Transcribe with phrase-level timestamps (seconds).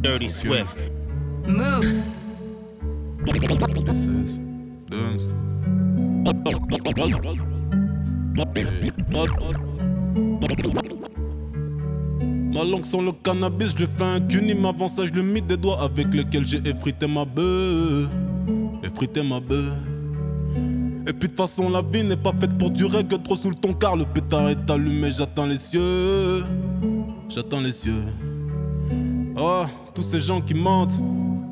[0.00, 0.76] Dirty Swift.
[1.46, 2.02] Move.
[3.84, 4.38] This is
[4.88, 5.32] Dunks.
[12.54, 15.58] Ma langue sans le cannabis, je fais un cuni, m'avance ça, je le mis des
[15.58, 18.08] doigts avec lesquels j'ai effrité ma bœuf.
[18.82, 19.93] Effrité ma bœuf.
[21.06, 23.50] Et puis de toute façon, la vie n'est pas faite pour durer que trop sous
[23.50, 26.42] le ton car le pétard est allumé, j'attends les cieux.
[27.28, 28.04] J'attends les cieux.
[29.36, 29.64] Oh,
[29.94, 31.00] tous ces gens qui mentent,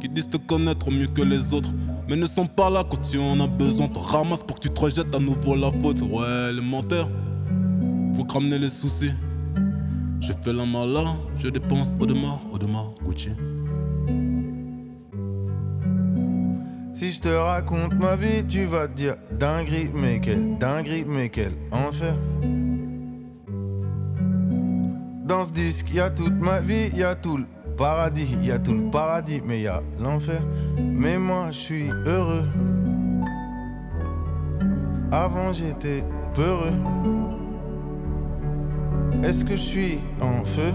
[0.00, 1.68] qui disent te connaître mieux que les autres,
[2.08, 3.88] mais ne sont pas là quand tu en as besoin.
[3.88, 6.00] Te ramasse pour que tu te rejettes à nouveau la faute.
[6.00, 7.10] Ouais, les menteurs,
[8.14, 9.12] faut ramener les soucis.
[10.20, 13.30] Je fais la malin, je dépense au demain, au Gucci.
[17.02, 21.30] Si je te raconte ma vie, tu vas te dire dinguerie, mais quelle dinguerie, mais
[21.30, 22.14] quel enfer.
[25.26, 27.46] Dans ce disque, y a toute ma vie, y a tout le
[27.76, 30.42] paradis, y a tout le paradis, mais y a l'enfer.
[30.78, 32.46] Mais moi, je suis heureux.
[35.10, 36.78] Avant, j'étais peureux.
[39.24, 40.70] Est-ce que je suis en feu?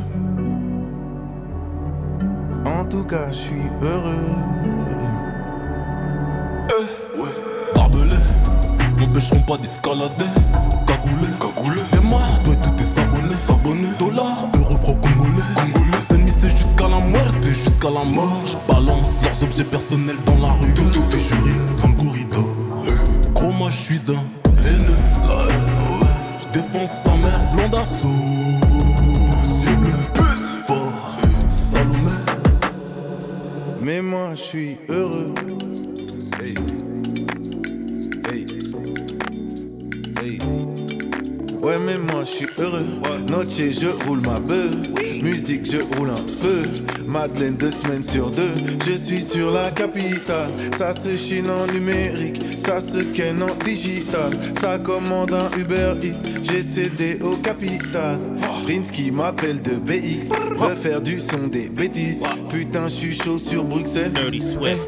[2.65, 5.06] En tout cas, je suis heureux.
[9.07, 10.25] M'empêcheront pas d'escalader.
[10.85, 13.89] Cagoulé, cagoulé, t'es mort, toi et tous tes abonnés, s'abonner.
[13.99, 15.97] Dollars, euros, francs congolais, congolais.
[16.09, 18.41] Les ennemis, c'est jusqu'à la muerte et jusqu'à la mort.
[18.45, 20.73] Je balance leurs objets personnels dans la rue.
[20.73, 22.45] Tout, tout est juré, comme corridor.
[23.33, 24.23] Gros, moi, je suis un
[24.63, 24.95] haineux,
[25.29, 26.07] la haine, ouais.
[26.41, 28.07] Je défonce sa mère, blonde assaut.
[33.81, 35.33] Mais moi, je suis heureux.
[41.67, 42.85] Ouais, mais moi, je suis heureux.
[43.29, 44.73] Noche, je roule ma bœuf.
[45.21, 46.61] Musique, je roule un peu.
[47.05, 48.53] Madeleine, deux semaines sur deux.
[48.85, 50.49] Je suis sur la capitale.
[50.77, 52.41] Ça se chine en numérique.
[52.57, 54.31] Ça se ken en digital.
[54.61, 56.15] Ça commande un Uber Eats.
[56.49, 58.17] J'ai cédé au capital.
[58.63, 60.29] Prince qui m'appelle de BX.
[60.57, 62.23] Veut faire du son des bêtises.
[62.49, 64.13] Putain, je suis chaud sur Bruxelles.
[64.13, 64.79] Dirty Swift.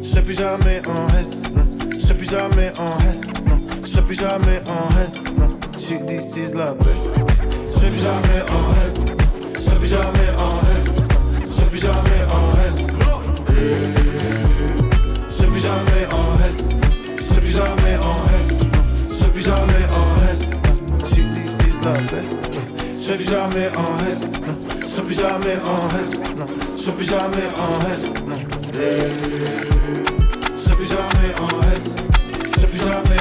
[0.00, 1.90] Je serai plus jamais en S, non.
[1.90, 3.22] Je serai plus jamais en S,
[4.06, 5.48] plus jamais en S, non.
[5.78, 7.08] J'suis this is la best.
[7.74, 9.00] Je plus jamais en S.
[9.54, 10.84] Je plus jamais en S.
[11.58, 12.76] Je plus jamais en S.
[15.38, 16.68] Je plus jamais en S.
[17.18, 18.48] Je plus jamais en S.
[19.10, 20.40] Je plus jamais en S.
[21.10, 22.34] J'suis this is la best.
[23.00, 23.82] Je plus jamais en.
[24.46, 24.56] Non.
[24.88, 25.78] Je plus jamais en.
[26.38, 26.46] Non.
[26.78, 27.70] Je plus jamais en.
[28.28, 28.38] Non.
[30.64, 31.94] Je plus jamais en S.
[32.58, 33.15] Je plus jamais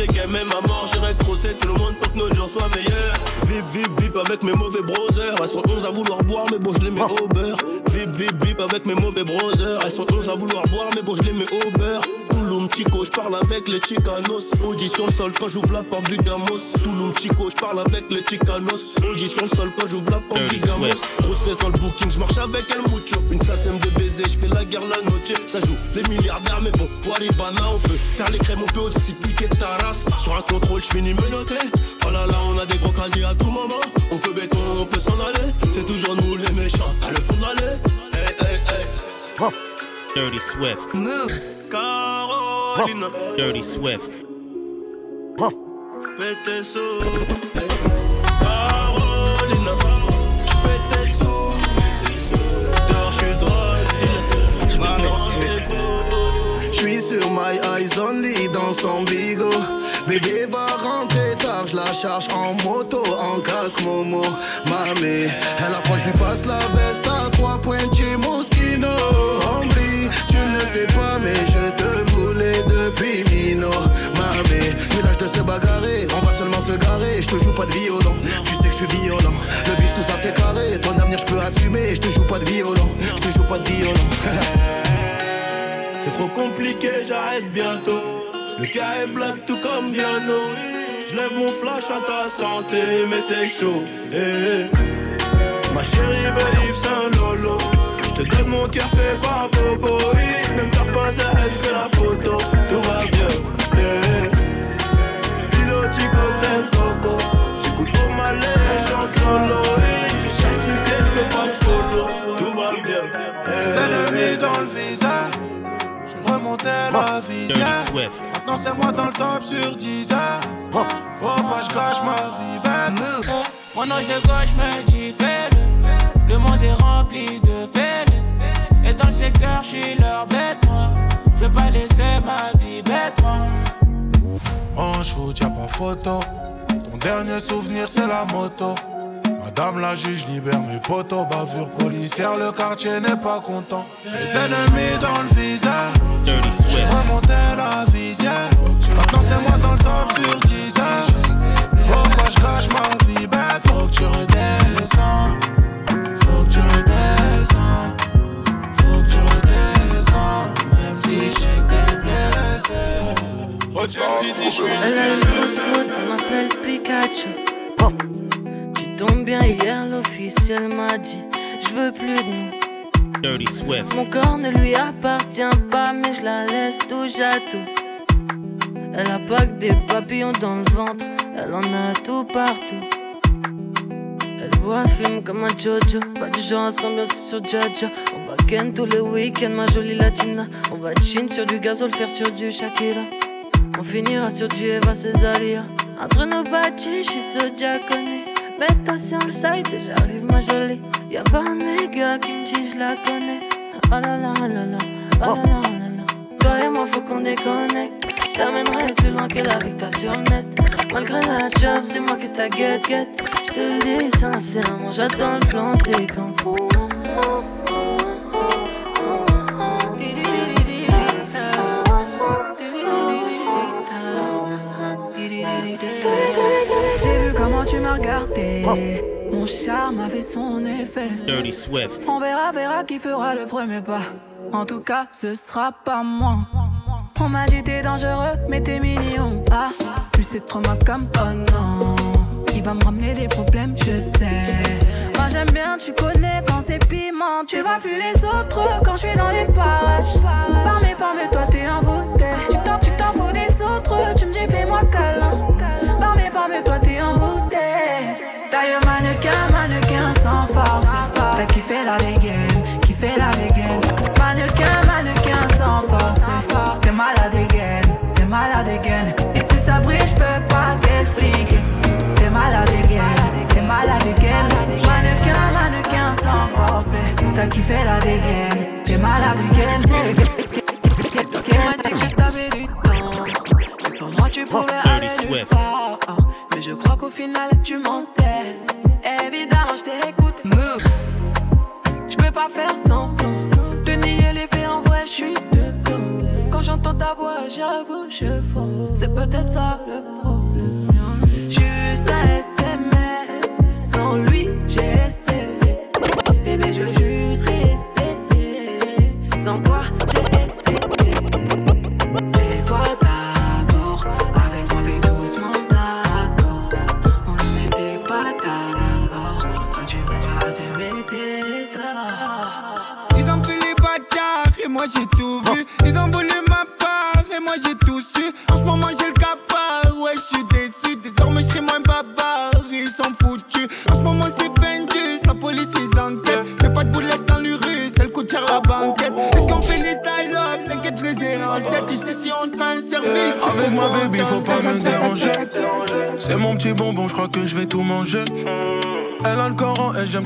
[0.00, 0.86] sais qu'elle m'aime à mort.
[0.92, 3.14] J'irai crosser tout le monde pour que nos jours soient meilleurs.
[3.46, 5.34] Vip, vip, vip avec mes mauvais brothers.
[5.40, 7.56] Elles sont 11 à vouloir boire, mais bon, je les mets au beurre.
[7.92, 9.80] Vip, vip, vip avec mes mauvais brothers.
[9.84, 10.06] Elles sont
[13.30, 14.46] parle avec les Chicanos.
[14.64, 16.60] Audition le sol quand j'ouvre la porte du Gamos.
[16.82, 18.96] Touloum Chico, je parle avec les Chicanos.
[19.08, 20.86] Audition le sol quand j'ouvre la porte du Dirty Gamos.
[20.86, 21.22] Swift.
[21.22, 23.22] Grosse fesse dans le booking, je marche avec El Mucho.
[23.30, 25.34] Une sacème de baiser, je fais la guerre la noche.
[25.48, 29.14] Ça joue les milliardaires, mais bon, Waribana, on peut faire les crèmes, on peut aussi
[29.14, 30.04] piquer ta race.
[30.18, 31.58] Sur un contrôle, je finis menotté.
[32.06, 33.80] Oh là là, on a des gros casiers à tout moment.
[34.10, 35.52] On peut béton, on peut s'en aller.
[35.72, 37.76] C'est toujours nous les méchants, à le fond de l'allée.
[38.12, 39.50] Hey, hey, hey.
[40.14, 40.94] Dirty Swift.
[40.94, 41.30] Move.
[42.76, 44.10] Carolina, Dirty Swift.
[46.44, 47.00] tes sous.
[48.40, 49.72] Carolina,
[50.90, 51.52] tes sous.
[52.88, 53.34] Dehors, j'suis.
[54.68, 56.72] J'ai quelques rendez-vous.
[56.72, 59.50] J'suis sur my eyes only dans son bigot.
[60.06, 64.22] Bébé va rentrer tard, je la charge en moto, en casque Momo.
[64.66, 65.28] Mamé,
[65.58, 68.88] elle a froid, je lui passe la veste à trois points chez Moschino.
[69.50, 69.74] Hombre,
[70.28, 72.09] tu ne sais pas, mais je te
[72.62, 73.70] depuis Mino.
[74.16, 77.20] Mamé, plus l'âge de se bagarrer, on va seulement se garer.
[77.22, 78.14] Je te joue pas de violon,
[78.44, 79.34] tu sais que je suis violent.
[79.66, 81.94] Le bif, tout ça c'est carré, ton avenir je peux assumer.
[81.94, 83.94] Je te joue pas de violon, je te joue pas de violon.
[86.02, 88.00] C'est trop compliqué, j'arrête bientôt.
[88.58, 90.40] Le cas est black tout comme Viano.
[91.10, 93.82] Je lève mon flash à ta santé, mais c'est chaud.
[94.12, 94.70] eh.
[95.74, 97.58] Ma chérie veut Yves Saint Lolo.
[98.20, 99.98] C'est que mon cœur fait pas popo.
[100.14, 100.54] Oui.
[100.54, 102.36] Ne me perds pas ça, je fais la photo.
[102.68, 103.28] Tout va bien,
[103.80, 104.28] yeah.
[105.50, 107.16] Piloti cocktail coco.
[107.64, 109.62] J'écoute pour ma lèvre, chante solo.
[110.12, 113.66] Je suis certifié, je fais pas de photo Tout va bien, yeah.
[113.66, 115.32] C'est le dans le visage.
[116.06, 120.16] Je remontais la visage Maintenant c'est moi dans le top sur 10 ans
[120.70, 120.84] Faut
[121.24, 123.34] pas je gâche ma vie bête.
[123.74, 125.60] Mon ange de gauche me dit fais-le.
[126.28, 128.09] Le monde est rempli de faits
[129.00, 130.90] dans le secteur, je suis leur bête, moi.
[131.36, 133.36] Je veux pas laisser ma vie bête, moi.
[134.76, 136.20] En shoot, y'a pas photo.
[136.68, 138.74] Ton dernier souvenir, c'est la moto.
[139.42, 143.86] Madame la juge libère mes potos, bavure policière, le quartier n'est pas content.
[144.04, 145.94] Les ennemis dans le visage,
[146.24, 148.50] j'ai remonté la visière.
[148.96, 151.06] Maintenant c'est moi dans le top sur 10 heures.
[151.88, 154.04] Faut pas je cache ma vie bête, faut que tu
[163.92, 167.28] Elle a le foot, on m'appelle Pikachu.
[168.96, 171.18] tombe bien hier, l'officiel m'a dit
[171.60, 173.20] Je veux plus de nous.
[173.20, 173.92] Dirty Swift.
[173.96, 175.42] Mon corps ne lui appartient
[175.72, 177.66] pas, mais je la laisse touche à tout.
[178.94, 181.04] Elle a pas que des papillons dans le ventre,
[181.36, 182.84] elle en a tout partout.
[184.40, 187.88] Elle boit, fume comme un Jojo, pas du genre à s'ambiancer sur Jaja.
[188.14, 190.46] On va ken tous les week-ends, ma jolie latina.
[190.70, 193.02] On va chin sur du gazole, faire sur du Shakira.
[193.80, 195.64] On finira sur du Eva Cesaria.
[195.98, 198.26] Entre nos bâtis, suis ce diaconé.
[198.98, 200.82] Sur le site j'arrive ma jolie.
[201.08, 203.40] Y'a pas un nègre qui me dit je la connais.
[203.86, 204.78] Oh là là là là,
[205.22, 206.04] oh là là là là.
[206.40, 208.06] Toi et moi faut qu'on déconnecte.
[208.30, 210.44] Je t'amènerai plus loin que la victoire sur net.
[210.92, 213.08] Malgré la job, c'est moi que ta guette guette.
[213.46, 216.36] Je te le dis sincèrement, j'attends le plan séquence.
[229.32, 231.08] Mon charme a fait son effet.
[231.26, 232.00] Dirty Swift.
[232.06, 234.02] On verra, verra qui fera le premier pas.
[234.52, 236.38] En tout cas, ce sera pas moi.
[237.20, 239.44] On m'a dit t'es dangereux, mais t'es mignon.
[239.52, 239.68] Ah,
[240.12, 241.94] plus c'est trop ma comme oh non.
[242.54, 244.62] Il va me ramener des problèmes, je sais.
[245.16, 247.44] Moi j'aime bien, tu connais quand c'est piment.
[247.46, 250.16] Tu vois plus les autres quand je suis dans les parages.
[276.90, 277.34] Force.
[277.34, 279.80] T'as kiffé la dégaine, t'es malade again.
[281.42, 283.24] Qui m'a dit que t'avais du temps.
[283.84, 285.98] Que sans moi tu pouvais aller nulle part.
[286.54, 288.56] Mais je crois qu'au final tu mentais.
[289.26, 290.34] Évidemment, je t'écoute.
[292.08, 293.36] Je peux pas faire semblant.
[293.84, 296.26] De nier les faits en vrai, je suis dedans.
[296.50, 298.90] Quand j'entends ta voix, j'avoue, je fonds.
[298.94, 300.88] C'est peut-être ça le problème.
[301.48, 303.60] Juste un SMS.
[303.82, 305.10] Sans lui, j'ai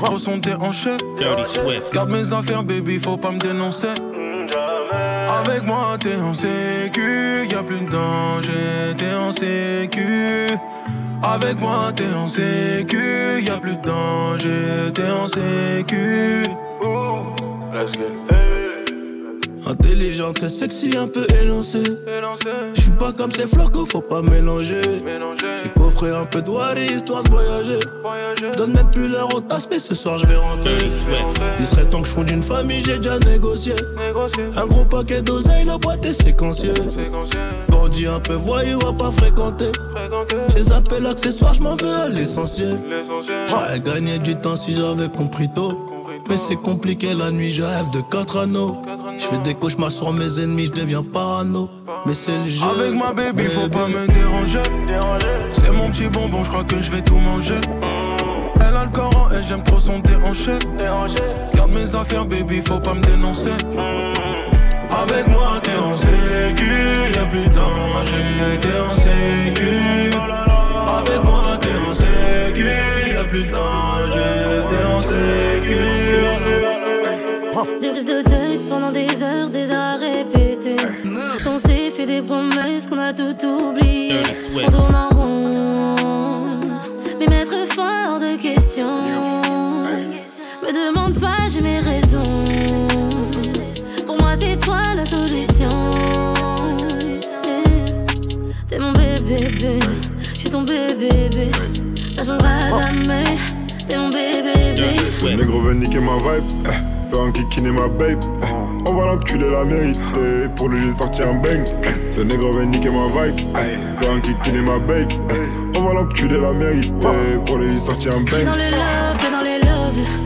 [0.05, 0.97] Coran et j'aime trop son déhanché.
[1.19, 1.93] Dirty Swift.
[1.93, 3.87] Garde mes affaires, baby, faut pas me dénoncer.
[5.27, 10.47] Avec moi, t'es en sécu, y a plus de danger, t'es en sécu.
[11.23, 16.43] Avec moi, t'es en sécu, y a plus de danger, t'es en sécu.
[19.67, 21.83] Intelligente et sexy, un peu élancée.
[22.73, 24.81] Je suis pas comme ces flocos, faut pas mélanger.
[24.83, 27.79] J'ai coffré un peu de Wari histoire de voyager.
[28.57, 30.77] Donne même plus l'heure au tasse, mais ce soir je vais rentrer.
[31.57, 33.73] Il serait temps que je fonde une famille, j'ai déjà négocié.
[34.55, 36.73] Un gros paquet d'oseille, la boîte est séquencier.
[37.69, 39.71] Bandit un peu voyou, à pas fréquenter.
[40.49, 42.79] Ces appels accessoires, je m'en veux à l'essentiel.
[43.47, 45.91] J'aurais gagné du temps si j'avais compris tôt.
[46.29, 48.81] Mais c'est compliqué la nuit, je rêve de quatre anneaux.
[49.17, 51.69] Je fais des cauchemars sur mes ennemis, je deviens parano.
[52.05, 52.65] Mais c'est le jeu.
[52.67, 54.59] Avec ma baby, faut pas me déranger.
[55.51, 57.61] C'est mon petit bonbon, je crois que je vais tout manger.
[58.55, 60.59] Elle a le corps et j'aime trop son déhanché.
[61.53, 63.55] Garde mes affaires, baby, faut pas me dénoncer.
[64.91, 66.71] Avec moi, t'es en sécu,
[67.15, 70.15] y'a plus de danger, t'es en sécu.
[70.97, 72.67] Avec moi, t'es en sécu,
[73.13, 75.45] y'a plus de danger, t'es en sécu.
[77.81, 78.21] Des de
[78.95, 80.77] des heures, des heures répétées.
[81.45, 84.21] On s'est fait des promesses qu'on a tout oublié.
[84.65, 86.59] On tourne en rond,
[87.19, 88.99] mais mettre fort de questions.
[90.63, 92.45] Me demande pas, j'ai mes raisons.
[94.05, 95.69] Pour moi, c'est toi la solution.
[98.69, 99.79] T'es mon bébé, bébé.
[100.35, 101.51] J'suis ton bébé, bébé.
[102.13, 103.35] Ça changera jamais.
[103.89, 105.03] T'es mon bébé, bébé.
[105.03, 106.49] Ce négro veut niquer ma vibe.
[106.65, 108.23] eh, Faire un kikine ma babe.
[108.87, 110.01] On va l'enculer la mérité.
[110.55, 111.63] Pour lui, j'ai sorti un bang.
[112.15, 113.39] Ce négro veut niquer ma vibe.
[114.01, 115.11] Faire un kikine ma babe.
[115.31, 115.77] eh.
[115.77, 116.93] On va l'enculer la mérité.
[117.45, 118.45] Pour lui, j'ai sorti un bang.
[118.45, 120.24] dans le love, dans les love.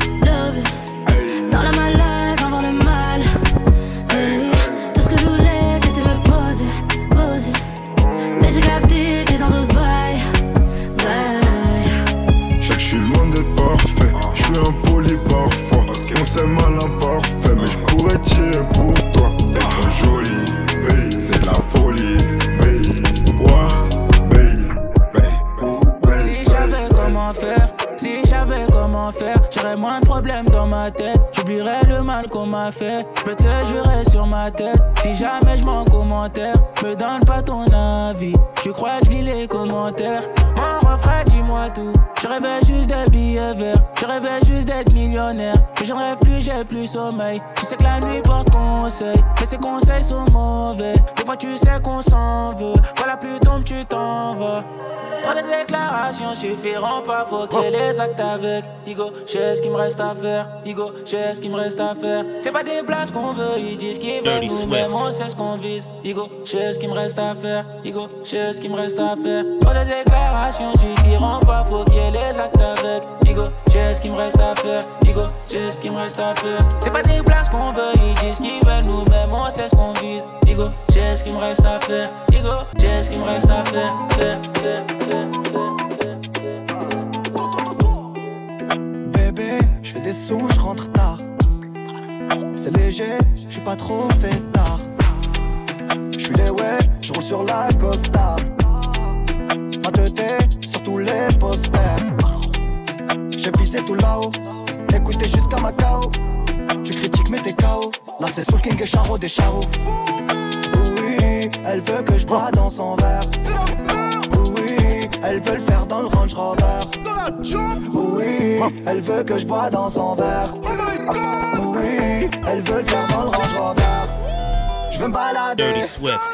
[51.29, 52.73] Fois, tu sais qu'on s'en veut.
[52.97, 54.63] Voilà, plus tombe, tu t'en vas.
[55.21, 58.65] Trop de déclarations suffiront pas, faut qu'il y ait les actes avec.
[58.87, 60.47] Igo, j'ai ce qu'il me reste à faire.
[60.65, 62.23] Igo, j'ai ce qu'il me reste à faire.
[62.39, 64.39] C'est pas des blagues qu'on veut, ils disent ce qu'ils veulent.
[64.39, 65.87] Dirty Nous-mêmes, on sait ce qu'on vise.
[66.03, 67.65] Igo, j'ai ce qu'il me reste à faire.
[67.83, 69.43] Igo, j'ai ce qu'il me reste à faire.
[69.61, 73.03] Trop de déclarations suffiront pas, faut qu'il y ait les actes avec.
[73.39, 74.85] Igo, j'ai ce qu'il me reste à faire.
[75.03, 76.59] Igo, j'ai ce qu'il me reste à faire.
[76.79, 78.83] C'est pas des blagues qu'on veut, ils disent ce qu'ils veulent.
[78.85, 80.27] Nous-mêmes, on sait ce qu'on vise.
[80.45, 82.09] Igo, j'ai ce qu'il me reste à faire.
[82.33, 83.93] Igo, j'ai ce qu'il me reste à faire.
[89.13, 91.19] Bébé, je fais des sous, je rentre tard.
[92.55, 93.17] C'est léger,
[93.47, 94.79] je suis pas trop fait tard.
[96.11, 98.35] Je suis les ouais, je roule sur la Costa.
[99.85, 101.98] Ma tête sur tous les posters.
[103.41, 104.31] J'ai visé tout là-haut,
[104.93, 106.11] écoutez jusqu'à Macao.
[106.83, 107.89] Tu critiques mais t'es KO.
[108.19, 109.61] Là c'est Soul King et Charo des Charo.
[110.97, 113.21] Oui, elle veut que je bois dans son verre.
[114.33, 116.81] Oui, elle veut le faire dans le Range Rover.
[117.93, 120.53] Oui, elle veut que je bois dans son verre.
[121.61, 123.81] Oui, elle veut le faire dans le Range Rover.
[124.91, 125.85] Je veux me balader,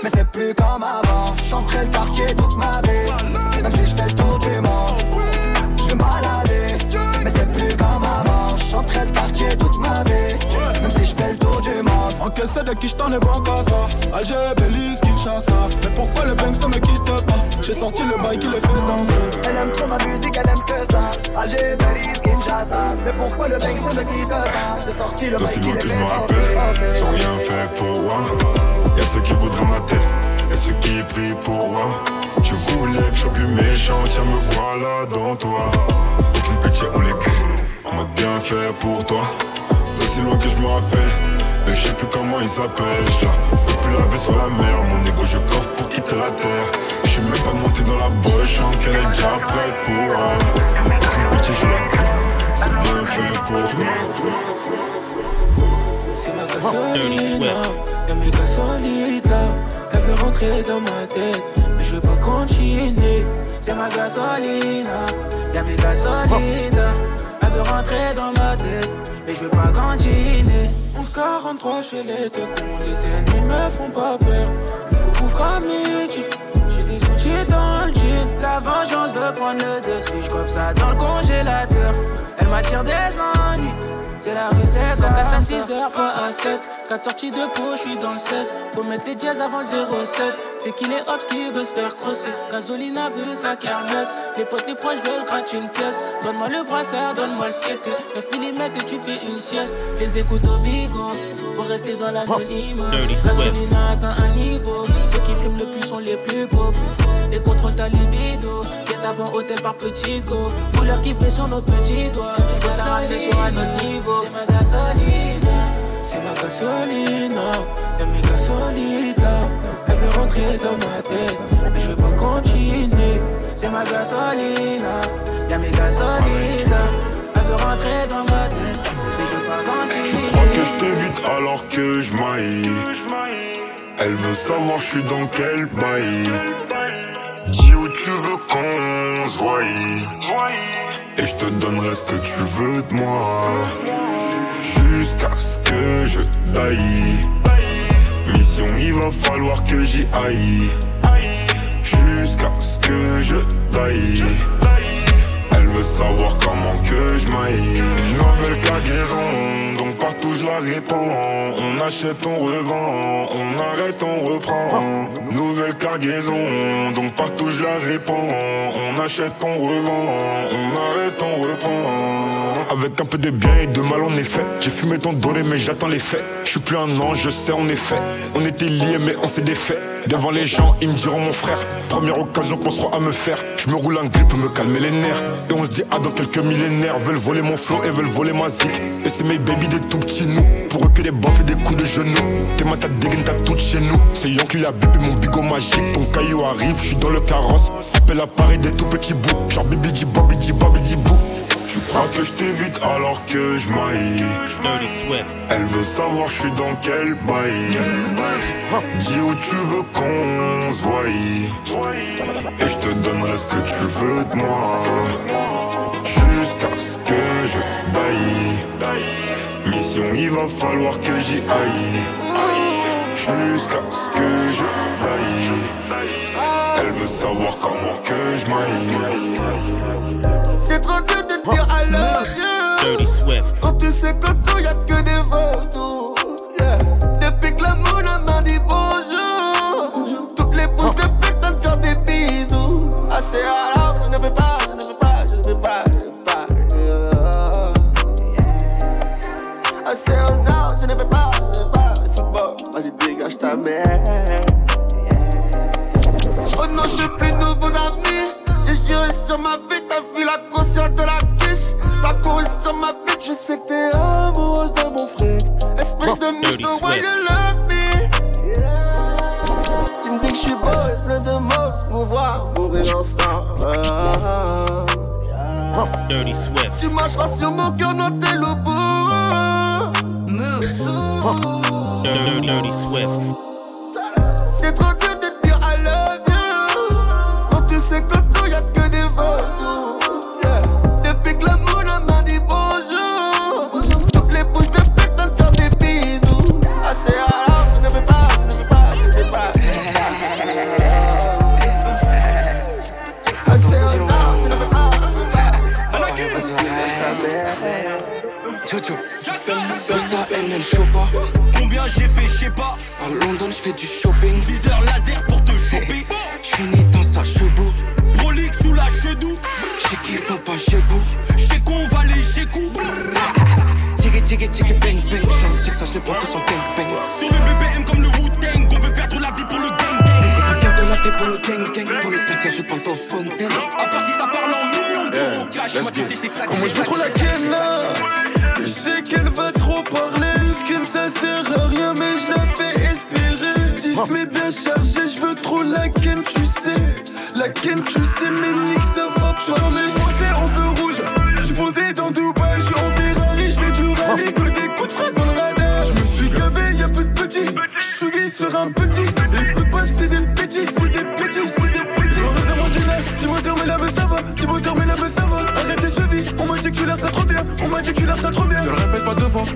[0.04, 1.36] mais c'est plus comme avant.
[1.48, 4.65] Chanterai le quartier toute ma vie, même si je fais le tour du monde.
[8.76, 10.36] Chanterai le quartier toute ma vie,
[10.82, 12.12] même si je fais le tour du monde.
[12.20, 16.62] Encaissé de qui j't'en ai bon qu'à ça Alger, Belize, Kinshasa Mais pourquoi le Banks
[16.62, 17.62] ne me quitte pas?
[17.62, 19.14] J'ai sorti le bail qui les fait danser
[19.48, 21.12] Elle aime trop ma musique, elle aime que ça.
[21.40, 22.96] Alger, Belize, Kinshasa.
[23.06, 24.44] Mais pourquoi le Banks ne me quitte pas?
[24.84, 26.96] J'ai sorti le bail qui je fait danser.
[26.96, 28.26] J'ai rien fait pour WAM.
[28.98, 30.00] Y'a ceux qui voudraient ma tête,
[30.52, 31.92] et ceux qui prient pour WAM.
[32.44, 35.72] Tu voulais que je sois plus méchant, tiens me voilà dans toi.
[36.36, 37.45] Aucune pitié, on les grille.
[37.88, 39.22] On m'a bien fait pour toi.
[39.98, 41.14] D'aussi loin que je me rappelle,
[41.66, 42.86] mais je sais plus comment ils s'appellent.
[43.20, 46.68] Je la plus laver sur la mer, mon ego je coffre pour quitter la terre.
[47.04, 48.10] Je suis même pas monté dans la
[48.44, 51.38] je sens qu'elle est déjà prête pour elle.
[51.38, 51.78] Pitié, je la.
[52.56, 54.34] C'est bien fait pour toi.
[56.14, 57.56] C'est ma gasolina,
[58.08, 59.54] y'a mes gasolitas.
[59.92, 61.44] Elle veut rentrer dans ma tête,
[61.78, 63.24] mais je veux pas continuer.
[63.60, 65.06] C'est ma gasolina,
[65.54, 66.94] y'a mes gasolitas.
[67.56, 68.90] Veut rentrer dans ma tête,
[69.26, 70.70] mais je veux pas continuer.
[70.98, 74.46] 1143 chez les cons, les ennemis me font pas peur.
[74.92, 76.24] Il faut couvrir à midi.
[76.68, 78.28] J'ai des outils dans le jean.
[78.42, 80.14] La vengeance veut prendre le dessus.
[80.22, 81.94] Je ça dans le congélateur.
[82.40, 83.72] Elle m'attire des ennuis.
[84.20, 85.10] C'est la rue, c'est ça.
[85.10, 86.60] casse à 6 heures, pas à 7.
[86.88, 88.56] 4 sorties de peau, je suis dans le 16.
[88.74, 90.44] Faut mettre les dièses avant le 07.
[90.58, 92.30] C'est qu'il est hops qui veut se faire crosser.
[92.52, 94.18] Gasolina veut sa kermesse.
[94.38, 96.04] Les potes, les proches veulent gratter une pièce.
[96.24, 97.80] Donne-moi le brassard, donne-moi le 7.
[98.16, 99.78] 9 mm et tu fais une sieste.
[100.00, 101.12] Les écoutes au bigot.
[101.56, 102.92] Faut rester dans l'anonymat.
[103.24, 104.86] Gasolina atteint un niveau.
[105.06, 106.82] Ceux qui friment le plus sont les plus pauvres.
[107.32, 108.64] Et contrôle ta libido.
[108.88, 110.50] Get en hôtel par petit go.
[110.78, 112.36] Couleur qui sur nos petits doigts.
[112.62, 114.05] Gasoline sur un autre niveau.
[114.06, 115.50] C'est ma gasoline.
[116.00, 117.40] C'est ma gasoline.
[118.00, 119.40] Y'a mes gasolides là.
[119.88, 121.38] Elle veut rentrer dans ma tête.
[121.74, 123.20] Mais je veux pas continuer.
[123.56, 124.86] C'est ma gasoline.
[125.50, 126.76] Y'a mes gasolides
[127.36, 128.80] Elle veut rentrer dans ma tête.
[129.18, 130.28] Mais je veux pas continuer.
[130.28, 132.70] Tu crois que je t'évite alors que je maille?
[133.98, 136.30] Elle veut savoir je suis dans quel bail.
[138.06, 139.64] Tu veux qu'on se voie.
[141.18, 143.50] Et je te donnerai ce que tu veux de moi.
[144.62, 146.22] Jusqu'à ce que je
[146.54, 147.26] taille.
[148.32, 150.70] Mission, il va falloir que j'y aille.
[151.82, 153.38] Jusqu'à ce que je
[153.72, 154.24] taille.
[155.76, 157.84] Veut savoir comment que je maille.
[158.16, 160.96] Nouvelle cargaison, donc partout je la répands.
[161.58, 165.10] On achète, on revend, on arrête, on reprend.
[165.32, 168.30] Nouvelle cargaison, donc partout je la répands.
[168.74, 170.06] On achète, on revend,
[170.54, 172.55] on arrête, on reprend.
[172.78, 174.44] Avec un peu de bien et de mal en effet.
[174.62, 176.24] J'ai fumé ton doré mais j'attends les faits.
[176.44, 177.96] Je suis plus un ange, je sais en effet.
[178.36, 179.80] On était liés mais on s'est défait.
[180.08, 181.58] Devant les gens, ils me diront mon frère.
[181.90, 183.38] Première occasion sera à me faire.
[183.58, 185.24] Je me roule un grip pour me calmer les nerfs.
[185.50, 187.00] Et on se dit, ah, dans quelques millénaires.
[187.00, 188.72] Veulent voler mon flow et veulent voler ma zik.
[189.06, 190.46] Et c'est mes baby des tout petits nous.
[190.70, 192.14] Pour eux que des baffes et des coups de genoux.
[192.58, 193.98] T'es ma tête dégaine, t'as tout chez nous.
[194.14, 195.94] C'est Yankee la bip et mon bigot magique.
[195.94, 197.72] Ton caillou arrive, je suis dans le carrosse.
[197.96, 199.50] Appelle à Paris des tout petits bouts.
[199.50, 201.16] Genre bibi di bobi di bobi di bou.
[201.68, 204.24] Tu crois que je t'évite alors que je maille.
[205.50, 207.78] Elle veut savoir je suis dans quel bail.
[209.00, 211.04] Dis où tu veux qu'on se voie.
[212.60, 214.84] Et je te donnerai ce que tu veux de moi.
[216.04, 217.60] Jusqu'à ce que je
[217.94, 218.96] baille.
[219.66, 222.00] Mission il va falloir que j'y aille.
[223.16, 224.68] Jusqu'à ce que je
[225.04, 225.52] baille.
[226.80, 228.98] Elle veut savoir comment que je maille.
[230.64, 232.46] C'est trop de dire I love you.
[233.62, 235.75] Quand tu sais qu'autour y'a que des vautours.
[276.16, 276.72] Dirty Swift.
[276.80, 278.72] Tu marcheras sur mon cœur, non t'es le bout.
[282.04, 283.55] Dirty, dirty Swift.
[320.76, 321.02] Pas vous.
[321.38, 322.72] J'sais qu'on va les chez coup.
[323.98, 325.24] Tiggy, tiggy, tiggy, bang, bang.
[325.24, 326.90] Un tic, ça, je prends que son gang, bang.
[327.20, 328.68] Sur le BBM comme le Wu-Tang.
[328.72, 329.98] On veut perdre la vie pour le gang gang.
[330.38, 332.02] On peut perdre la vie pour le gang, gang.
[332.02, 333.50] Pour les affaires, je pense aux fontaines.
[333.80, 335.76] À part si ça parle en millions d'euros cash.
[335.76, 336.46] Ma tête, c'est ça.
[336.46, 337.94] Comment je veux trop la ken là?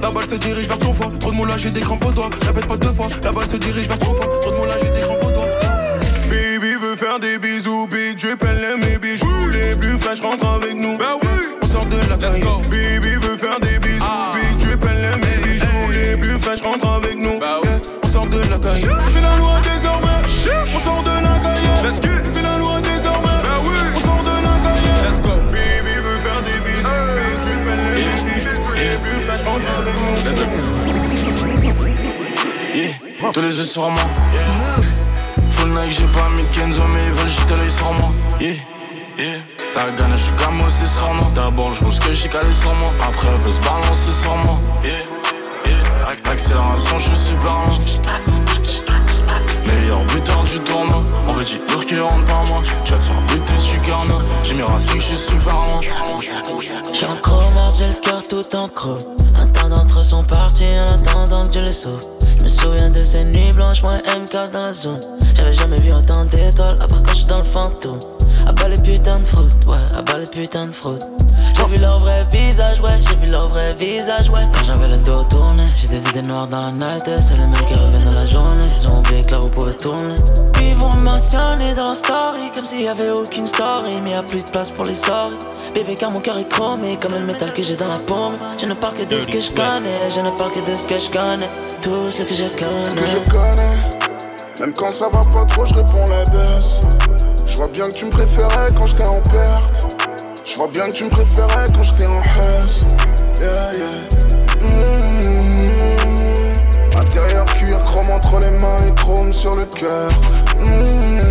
[0.09, 1.11] La balle se dirige vers ton foie.
[1.19, 2.29] Trop de moulage, j'ai des crampes au doigt.
[2.45, 4.39] Répète pas deux fois, la balle se dirige vers ton foie.
[4.41, 5.45] Trop de moulage, j'ai des crampes au doigt.
[6.29, 9.49] Baby veut faire des bisous, big elle aime mes bijoux.
[9.51, 10.97] Les plus fraîches rentrent avec nous.
[10.97, 11.27] Bah oui,
[11.61, 12.39] on sort de la caille.
[12.41, 15.91] Baby veut faire des bisous, big drip, elle aime mes bijoux.
[15.91, 17.39] Les plus fraîches rentrent avec nous.
[17.39, 17.69] Bah oui,
[18.03, 18.81] on sort de la caille.
[18.81, 19.58] Fais la loi
[33.33, 34.03] tous les yeux sur moi.
[35.51, 38.09] Full Nike, j'ai pas mis de Kenzo, mais ils veulent jeter l'œil sur moi.
[38.39, 38.55] Yeah,
[39.19, 39.39] Yeah.
[39.75, 41.27] La gagne, je suis comme aussi sur moi.
[41.35, 42.89] D'abord, je ce que j'ai calé sur moi.
[43.01, 44.57] Après, elle veut se balancer sur moi.
[44.81, 45.01] Yeah.
[45.65, 46.31] Yeah.
[46.31, 47.65] Accélération, je suis blanc.
[49.65, 51.03] Meilleur buteur du tournoi.
[51.27, 52.59] On veut dire qui rentre par moi.
[52.85, 53.79] Tu vas te faire buter si tu
[54.43, 55.81] J'ai mes racines, je suis super loin.
[56.93, 58.97] J'ai un chromard, j'ai le cœur tout en creux.
[59.37, 62.18] Un temps d'entre sont partis en attendant que je les sauve.
[62.49, 64.99] Me souviens de ces nuits blanches, moi MK dans la zone.
[65.35, 67.99] J'avais jamais vu autant d'étoiles, à part quand je suis dans le fantôme.
[68.47, 71.03] À bas les putains de fraude, ouais, à bas les putains de fraude.
[71.55, 74.41] J'ai vu leur vrai visage, ouais, j'ai vu leur vrai visage, ouais.
[74.51, 77.65] Quand j'avais le dos tourné, j'ai des idées noires dans la night, c'est les mêmes
[77.67, 78.65] qui reviennent dans la journée.
[78.81, 80.15] Ils ont oublié que là vous pouvez tourner.
[80.59, 84.23] Ils vont mentionner dans la story, comme s'il y avait aucune story, mais y a
[84.23, 85.45] plus de place pour les sorties.
[85.75, 88.39] Bébé, car mon cœur est chromé comme le métal que j'ai dans la paume.
[88.59, 90.83] Je ne parle que de ce que je connais, je ne parle que de ce
[90.87, 91.49] que je connais.
[91.81, 92.89] Tout ce que je connais.
[92.89, 93.79] Ce que je connais,
[94.59, 96.81] même quand ça va pas trop, je réponds la baisse.
[97.47, 99.95] Je vois bien que tu me préférais quand j'étais en perte.
[100.45, 102.85] Je vois bien que tu me préférais quand j'étais en haisse.
[103.39, 104.07] Yeah, yeah.
[104.59, 105.69] Mmh.
[106.99, 110.11] Intérieur cuir, chrome entre les mains et chrome sur le cœur.
[110.59, 111.21] Mmh.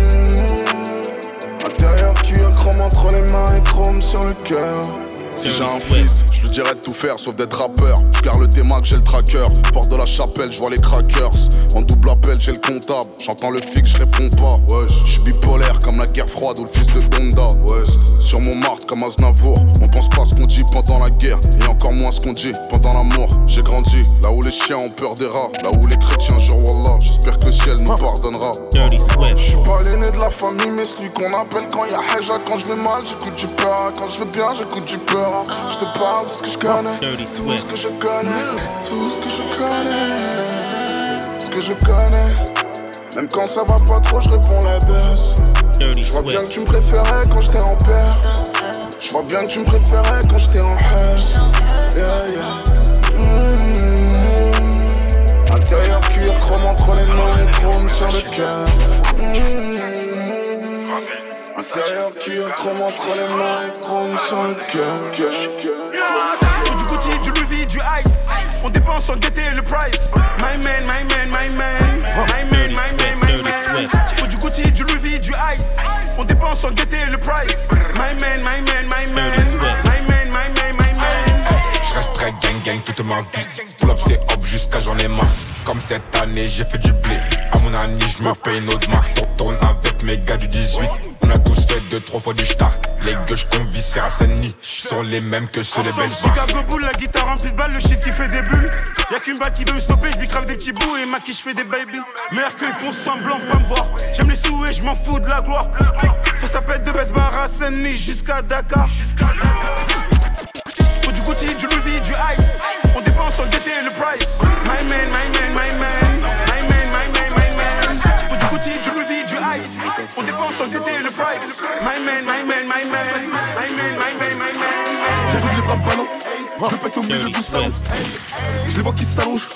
[1.63, 4.87] Intérieur cuir, chrome entre les mains et chrome sur le cœur.
[5.35, 8.01] Si j'ai un fils, je dirais de tout faire sauf d'être rappeur.
[8.15, 9.43] Je garde le que j'ai le tracker.
[9.73, 11.31] Porte de la chapelle, je vois les crackers.
[11.75, 13.09] En double appel, j'ai le comptable.
[13.23, 14.59] J'entends le fixe, je réponds pas.
[14.73, 17.47] Wesh, je suis bipolaire comme la guerre froide ou le fils de Donda.
[17.65, 19.57] West, sur mon martre comme Aznavour.
[19.81, 21.39] On pense pas ce qu'on dit pendant la guerre.
[21.61, 23.27] Et encore moins ce qu'on dit pendant l'amour.
[23.47, 25.49] J'ai grandi là où les chiens ont peur des rats.
[25.63, 26.97] Là où les chrétiens jurent Wallah.
[26.99, 28.51] J'espère que le ciel nous pardonnera.
[28.73, 32.39] Je suis pas l'aîné de la famille, mais celui qu'on appelle quand y a Heja.
[32.45, 33.91] Quand je vais mal, j'écoute du peur.
[33.97, 35.43] Quand je vais bien, j'écoute du peur.
[35.69, 38.55] Je te parle de ce que je connais, tout ce que je connais,
[38.87, 42.35] tout ce que je connais, ce que je connais.
[43.15, 45.35] Même quand ça va pas trop, je réponds la baisse.
[45.97, 48.27] Je vois bien que tu me préférais quand j'étais en perte.
[49.01, 51.19] Je vois bien que tu me préférais quand j'étais en haine.
[51.95, 52.63] Yeah, yeah.
[53.17, 53.69] Mmh.
[55.53, 58.67] Intérieur cuir, chrome entre les mains et chrome sur le cœur.
[59.17, 60.08] Mmh.
[61.59, 64.95] Intérieur cuir, chrome entre les mains et chrome sur le cœur.
[66.63, 68.27] Faut du Gucci, du Louis, du Ice.
[68.63, 70.13] On dépense sans guetter le price.
[70.39, 72.01] My man, my man, my man.
[72.15, 73.89] My man, my man, my man.
[74.15, 75.75] Faut du Gucci, du Louis, du Ice.
[76.17, 77.69] On dépense sans guetter le price.
[77.95, 79.33] My man, my man, my man.
[79.83, 81.25] My man, my man, my man.
[81.83, 83.45] Je resterai gang gang toute ma vie.
[83.79, 85.27] Pull up, c'est hop jusqu'à j'en ai marre.
[85.65, 87.17] Comme cette année, j'ai fait du blé.
[87.51, 89.21] À mon année, je me paye une autre marque.
[89.21, 91.08] On tourne avec mes gars du 18.
[91.29, 92.83] On a tous fait deux, trois fois du stark.
[93.05, 94.55] Les gueuches qu'on vit, c'est Saint-Denis.
[94.61, 97.79] Sont les mêmes que ceux des belles Chicago Bull, la guitare remplie de balles, le
[97.79, 98.71] shit qui fait des bulles.
[99.11, 101.33] Y'a qu'une balle qui veut me stopper, je crave des petits bouts et ma je
[101.33, 101.99] fais des baby.
[102.31, 103.89] Meilleurs qu'ils font semblant pas me voir.
[104.15, 105.67] J'aime les sous et je m'en fous de la gloire.
[106.39, 108.89] Faut sa pète de à Saint-Denis jusqu'à Dakar.
[111.03, 112.59] Faut du Gucci, du Louis, du Ice.
[112.95, 114.39] On dépense sans guetter le price.
[114.65, 115.38] My man, my man.
[120.19, 121.63] On dépense sans guetter le price.
[121.81, 123.29] My man, my man, my man.
[123.55, 124.75] My man, my man, my man.
[125.31, 126.69] J'arrive les bras ballants.
[126.71, 127.71] Je pète au milieu du salon.
[128.67, 129.47] Je les vois qui s'allongent.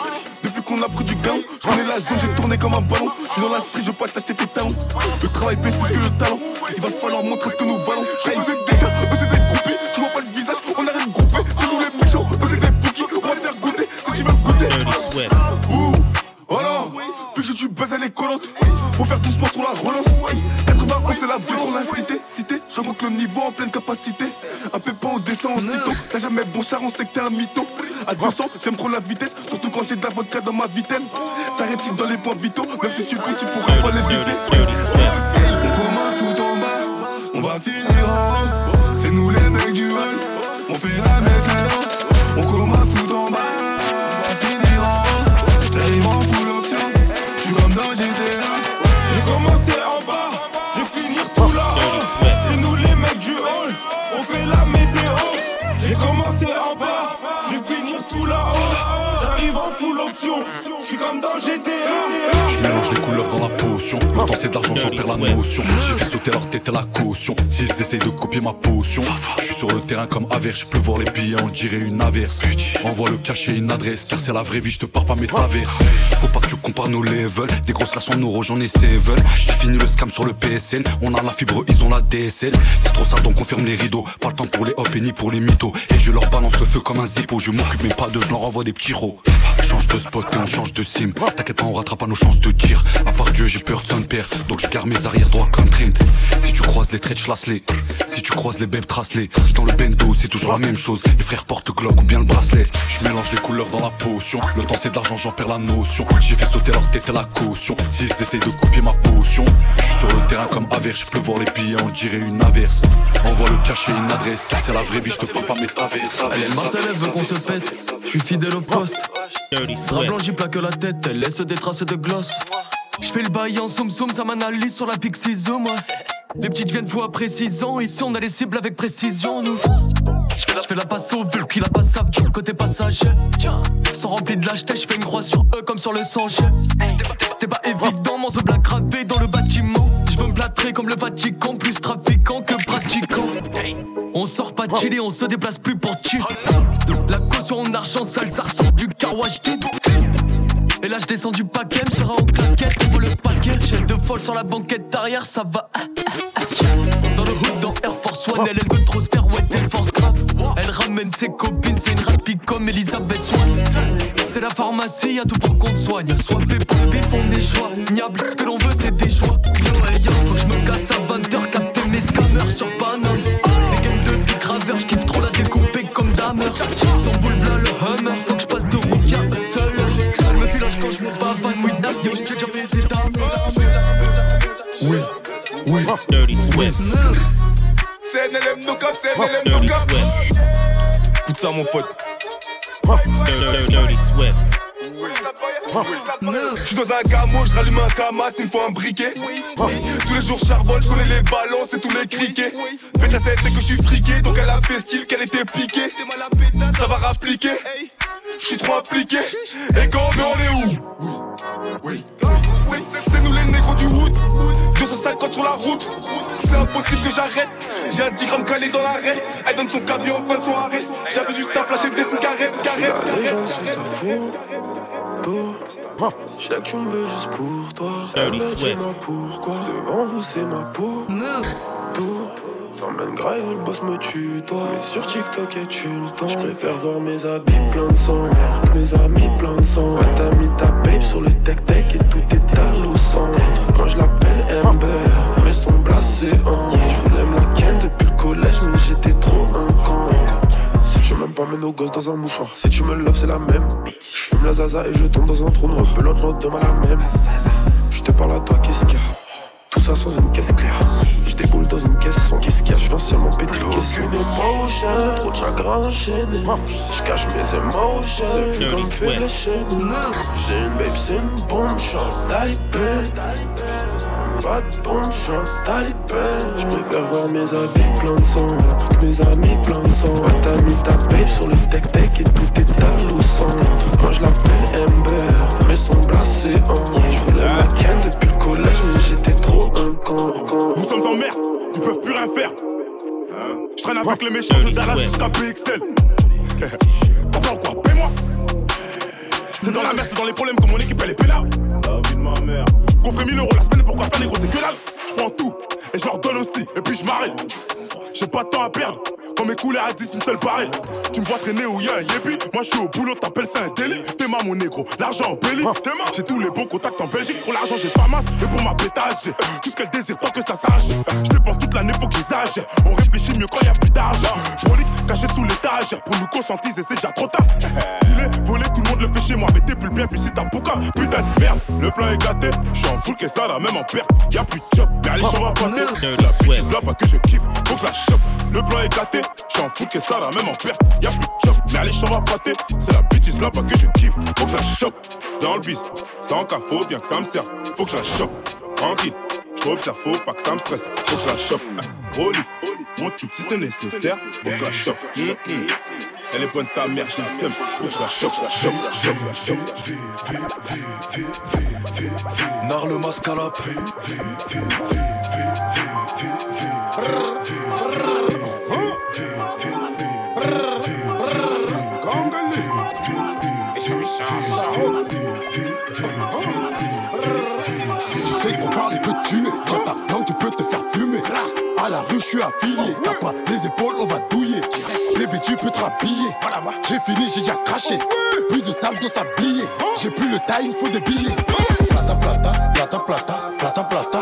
[0.42, 3.12] Depuis qu'on a pris du gain, je connais la zone, j'ai tourné comme un ballon.
[3.28, 4.74] Je suis dans la street, je veux pas t'acheter tes talons.
[5.22, 6.40] Le travail plus que le talent.
[6.78, 8.06] Il va falloir montrer ce que nous valons.
[8.26, 9.78] Hey, vous êtes déjà, eux c'est des groupés.
[9.94, 11.38] Tu vois pas le visage, on arrive groupé.
[11.60, 13.04] C'est nous les méchants, eux c'est des bookies.
[13.22, 14.70] On va te faire goûter si tu veux goûter.
[17.64, 18.42] Tu baises elle est collante.
[18.94, 20.06] Faut faire doucement sur la relance.
[20.68, 22.22] 91 c'est la vie dans la cité.
[22.28, 24.26] Cité, j'augmente le niveau en pleine capacité.
[24.74, 25.92] Un pépin on descend en sitôt.
[26.12, 27.66] T'as jamais bon char, on sait que t'es un mytho.
[28.06, 31.00] À 200, j'aime trop la vitesse, surtout quand j'ai de la vodka dans ma vitesse.
[31.58, 34.32] Ça rétine dans les points vitaux, même si tu pries, tu pourras pas l'éviter.
[35.64, 38.63] On commence bas, on va finir en
[61.14, 61.74] comme dans GTA.
[62.50, 64.00] Je mélange les couleurs dans la potion.
[64.00, 65.64] Le temps c'est de l'argent, j'en perds la notion.
[65.88, 67.36] J'ai fait sauter leur tête à la caution.
[67.48, 69.04] S'ils essayent de copier ma potion,
[69.40, 70.62] je suis sur le terrain comme averse.
[70.62, 72.42] Je peux voir les billets, on dirait une averse.
[72.84, 75.28] Envoie le cachet, une adresse, car c'est la vraie vie, je te pars pas mes
[75.28, 75.80] traverses.
[76.18, 77.50] Faut pas que tu compares nos levels.
[77.66, 79.16] Des grosses en euros, j'en ai seven.
[79.38, 80.84] J'ai fini le scam sur le PSN.
[81.02, 82.54] On a la fibre, ils ont la DSL.
[82.80, 84.06] C'est trop sale, donc on ferme les rideaux.
[84.20, 85.74] Pas le temps pour les hop et ni pour les mythos.
[85.94, 87.40] Et je leur balance le feu comme un zippo.
[87.40, 89.18] Je m'occupe mais pas de, je leur envoie des petits rots.
[89.62, 92.52] Change de spot et on change de T'inquiète pas, on rattrape pas nos chances de
[92.52, 92.84] tir.
[93.06, 94.30] À part Dieu, j'ai peur de son père.
[94.48, 95.92] Donc je garde mes arrières droits comme Trent.
[96.40, 97.64] Si tu croises les traits, je les.
[98.08, 99.30] Si tu croises les belles trace-les.
[99.56, 101.02] Dans le bendo, c'est toujours la même chose.
[101.18, 102.66] Les frères portent Glock ou bien le bracelet.
[102.88, 104.40] Je mélange les couleurs dans la potion.
[104.56, 106.06] Le temps c'est de l'argent, j'en perds la notion.
[106.22, 107.76] J'ai fait sauter leur tête à la caution.
[107.90, 109.46] S'ils essayent de copier ma potion,
[109.78, 111.02] je suis sur le terrain comme averse.
[111.06, 112.82] Je peux voir les billets, on dirait une averse.
[113.26, 114.48] Envoie le cachet, une adresse.
[114.50, 116.24] Car c'est la vraie vie, je te parle pas mes traverses.
[116.56, 117.76] Marcel, veut qu'on se pète.
[118.04, 119.10] Je suis fidèle au poste.
[119.88, 121.08] Drap blanc, j'y plaque la tête.
[121.10, 122.32] Elle laisse des traces de gloss.
[123.02, 125.68] Je fais le bail en zoom zoom, ça m'analyse sur la Pixie Zoom.
[126.36, 127.80] Les petites viennent fois après 6 ans.
[127.80, 129.58] Ici, on a les cibles avec précision, nous.
[130.36, 133.10] Je fais la passe au qui la passe à du côté passager.
[133.94, 136.28] Sont remplis de lâcheté, je fais une croix sur eux comme sur le sang.
[136.30, 139.92] C'était pas évident, mon black gravé dans le bâtiment.
[140.10, 143.30] Je veux me plâtrer comme le Vatican, plus trafiquant que pratiquant.
[144.14, 146.24] On sort pas de Chili, on se déplace plus pour chill.
[147.10, 149.42] La caution en argent sale, ça ressort du carwash
[150.84, 153.58] et là je descends du paquet, me sera en claquette, on voit le paquet.
[153.62, 155.70] J'ai deux folles sur la banquette arrière, ça va.
[157.16, 159.70] Dans le hood, dans Air Force One, elle, elle veut trop se faire ouais, elle
[159.70, 159.93] force.
[160.58, 163.50] Elle ramène ses copines, c'est une rapide comme Elisabeth Swan.
[164.28, 166.16] C'est la pharmacie, y'a tout pour qu'on te soigne.
[166.18, 168.22] Soit fait pour le bif, on est joignable.
[168.28, 169.40] Ce que l'on veut, c'est des joies.
[169.60, 173.18] Yo, hey, yo, faut que je me casse à 20h, capter mes scammers sur Paname.
[173.18, 176.52] Des gaines de je j'kiffe trop la découper comme Damer.
[176.52, 179.74] Son boule le Hummer, faut que je passe de rookie à seul
[180.84, 183.06] quand je me bavane, oui, nation, j'ai déjà baisé ta
[184.82, 184.98] Oui,
[185.68, 186.80] oui, Dirty Swift.
[188.14, 189.92] C'est NLM no cap, c'est NLM no cap.
[189.92, 191.88] Écoute ça, mon pote.
[193.26, 194.38] Dirty Swift.
[196.62, 199.16] Je suis dans un gamo, je rallume un camas, il me faut un briquet.
[199.58, 202.52] Tous les jours charbonne, je connais les ballons, c'est tous les criquets.
[203.02, 205.90] Pétassette, c'est que je suis friqué, donc elle a fait style qu'elle était piquée.
[206.78, 207.58] Ça va rappliquer,
[208.40, 209.18] je suis trop appliqué.
[209.82, 210.78] Et quand on on est où?
[211.84, 212.04] Oui,
[213.08, 214.14] c'est nous les négros du hood.
[215.04, 215.86] 250 sur la route,
[216.42, 217.50] c'est impossible que j'arrête.
[217.92, 219.22] J'ai un 10 grammes calé dans l'arrêt.
[219.46, 220.86] Elle donne son camion en fin de soirée.
[221.14, 222.94] J'avais du staff, lâcher des cigarettes, cigarettes.
[226.40, 227.92] Je sais que tu me veux juste pour toi.
[228.56, 229.56] Dis-moi pourquoi.
[229.68, 231.06] Devant vous, c'est ma peau.
[231.94, 232.32] Tour.
[232.84, 234.64] T'emmènes grave, le boss me tue, toi.
[234.74, 236.28] Mais sur TikTok, et tu le temps?
[236.28, 238.28] Je préfère voir mes habits plein de sang.
[238.76, 239.96] Mes amis plein de sang.
[240.18, 243.40] t'as mis ta babe sur le tech-tech et tout est à au centre.
[243.78, 244.88] Moi, je l'appelle Amber,
[245.46, 246.74] mais son blasé en.
[246.74, 250.10] Je voulais me la ken depuis le collège, mais j'étais trop un con.
[250.84, 252.50] Si tu m'aimes pas, mets nos gosses dans un mouchoir.
[252.54, 253.66] Si tu me loves, c'est la même.
[253.86, 255.86] Je fume la zaza et je tombe dans un trou noir.
[255.96, 257.02] Pelote l'autre demain la même.
[257.90, 259.06] Je te parle à toi, qu'est-ce qu'il y a?
[259.70, 260.93] Tout ça sans une caisse claire.
[261.34, 262.32] Je déboule dans une caisse.
[262.42, 262.78] Qu'est-ce qu'il y a?
[262.78, 266.44] Je viens seulement péter Aucune émotion, trop de chagrin enchaîné.
[266.96, 269.66] Je cache mes émotions, vu comme fait les chaînes.
[270.48, 273.10] J'ai une babe, c'est une bombe, chante talibé.
[274.44, 275.96] Pas de chante talibé.
[276.58, 278.58] Je préfère voir mes habits plein de sang,
[279.02, 280.22] mes amis plein de sang.
[280.44, 283.04] T'as mis ta babe sur le tech-tech et tout est à.
[284.02, 286.76] Moi je l'appelle Amber, mais son blasé en.
[287.10, 290.34] Je voulais ma ken depuis le collège, mais j'étais trop un con.
[290.76, 291.38] Nous sommes en merde,
[291.76, 292.52] ils peuvent plus rien faire.
[293.78, 295.80] Je traîne avec les méchants de Dallas jusqu'à PXL.
[297.32, 298.12] Pourquoi quoi Paie-moi
[299.62, 301.50] C'est dans la merde, c'est dans les problèmes que mon équipe elle est pénale.
[301.86, 302.66] La vie de ma mère.
[303.04, 304.76] Qu'on fait 1000 euros la semaine, pourquoi faire les gros, c'est que dalle.
[305.10, 305.54] Je prends tout
[305.94, 307.34] et je leur donne aussi, et puis je m'arrête.
[308.16, 309.02] J'ai pas de temps à perdre.
[309.44, 310.72] Quand mes couleurs à 10, une seule pareille.
[311.12, 312.38] Tu me vois traîner où y'a un yébi.
[312.54, 314.02] Moi je suis au boulot, t'appelles ça un délit.
[314.18, 315.66] T'es ma mon négro, l'argent en belly.
[316.16, 317.44] J'ai tous les bons contacts en Belgique.
[317.44, 318.24] Pour l'argent, j'ai pas masse.
[318.42, 320.96] Et pour ma pétage, tout ce qu'elle désire tant que ça sache.
[321.26, 322.64] Je dépense toute l'année, faut que j'exagère.
[322.86, 324.34] On réfléchit mieux quand y'a plus d'argent.
[324.64, 326.02] Prolique, caché sous l'étagère.
[326.06, 327.46] Pour nous conscientiser, c'est déjà trop tard.
[328.06, 329.50] Dis-les, voler, tout le monde le fait chez moi.
[329.54, 330.76] Mais t'es plus bien, si ta bouca.
[330.96, 332.50] Putain de merde, le plan est gâté.
[332.74, 334.10] J'suis en full, que ça, là, même en perte.
[334.32, 337.08] Y'a plus de job, mais allez, j'en vais pas C'est la bitch là, pas que
[337.08, 337.42] je kiffe.
[337.68, 338.22] Faut que je la chope.
[338.54, 339.20] Le plan est gâté.
[339.56, 340.82] J'en fous que ça, là, même en perte.
[341.02, 342.54] Y'a plus de job, mais allez, j'en vais pâter.
[342.80, 344.14] C'est la bitch là, pas que je kiffe.
[344.38, 344.96] Faut que je la chope.
[345.42, 345.84] Dans le bis,
[346.20, 347.50] sans cas, faut bien que ça me serve.
[347.76, 348.32] Faut que je la chope.
[348.76, 349.14] Tranquille.
[349.64, 350.88] J'observe, faut pas que ça me stresse.
[351.06, 351.62] Faut que je la chope.
[353.00, 354.98] Mon tube, si c'est nécessaire, faut que je la chope.
[356.34, 357.54] Elle est bonne sa mère, je le sème.
[357.78, 359.16] Faut que je la chope, chope, chope,
[359.46, 359.58] chope.
[362.68, 363.52] Nar le masque à la
[370.54, 370.60] Tu
[378.34, 379.50] sais qu'on parle peut tuer.
[379.68, 381.22] Quand ta langue, tu peux te faire fumer.
[381.84, 382.94] À la rue, je suis affilié.
[383.04, 384.62] T'as pas les épaules, on va douiller.
[385.16, 386.30] Bébé, tu peux te rhabiller.
[386.88, 387.98] J'ai fini, j'ai déjà craché.
[388.50, 389.64] Plus de sable dans sablier.
[390.02, 391.36] J'ai plus le time, faut des billets.
[391.90, 394.22] Plata, plata, plata, plata, plata, plata.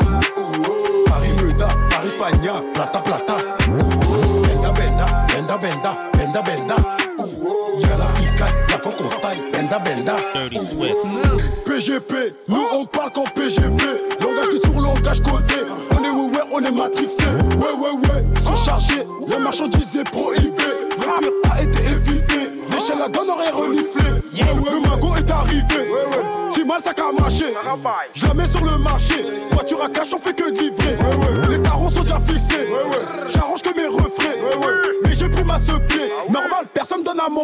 [11.66, 13.84] PGP, nous on parle qu'en PGP.
[14.22, 15.56] Langage qui sur langage côté.
[15.92, 17.24] On est ouais, on est matrixé.
[17.58, 19.08] Ouais, ouais, ouais, surchargé.
[19.28, 20.52] La marchandise est prohibée.
[20.98, 22.52] Le a été évité.
[22.72, 24.04] L'échelle la donne aurait reniflé.
[24.34, 25.64] Le magot est arrivé.
[25.72, 26.52] Ouais, ouais.
[26.52, 27.54] Si mal ça qu'a marché.
[28.14, 28.46] Jamais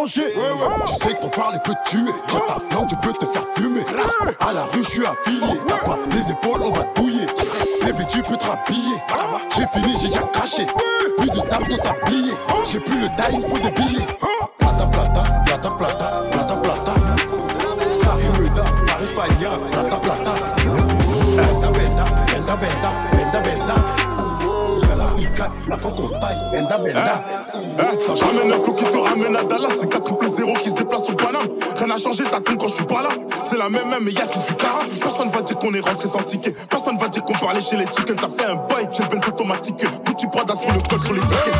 [0.06, 2.12] Tu sais que ton parler peut tuer.
[2.30, 3.82] Quand ta langue, tu peux te faire fumer.
[4.40, 5.58] À la rue, je suis affilié.
[5.68, 7.26] T'as pas les épaules, on va touiller.
[7.84, 8.98] Bébé, tu peux te rhabiller.
[9.56, 10.66] J'ai fini, j'ai déjà craché.
[11.18, 12.34] Plus de sable, tout sablier.
[12.70, 14.06] J'ai plus le time pour des billets.
[14.60, 16.94] Plata, plata, plata, plata, plata, plata.
[18.04, 20.34] Paris, Muda, Paris, Espagne, plata, plata.
[21.36, 23.76] Benda, benda, benda, benda, benda, benda.
[25.68, 27.37] La faut taille, benda, benda.
[28.18, 30.76] Je ramène un flot qui te ramène à Dallas, c'est 4 triple 0 qui se
[30.76, 31.48] déplace au Paname.
[31.78, 33.10] Rien n'a changé, ça tombe quand je suis pas là.
[33.44, 34.86] C'est la même même, mais y'a qui suis cara.
[35.00, 36.52] Personne va dire qu'on est rentré sans ticket.
[36.70, 38.20] Personne va dire qu'on parlait chez les chickens.
[38.20, 39.86] Ça fait un bail, j'ai benz automatique.
[40.04, 41.54] Petit Prada sur le col, sur les tickets.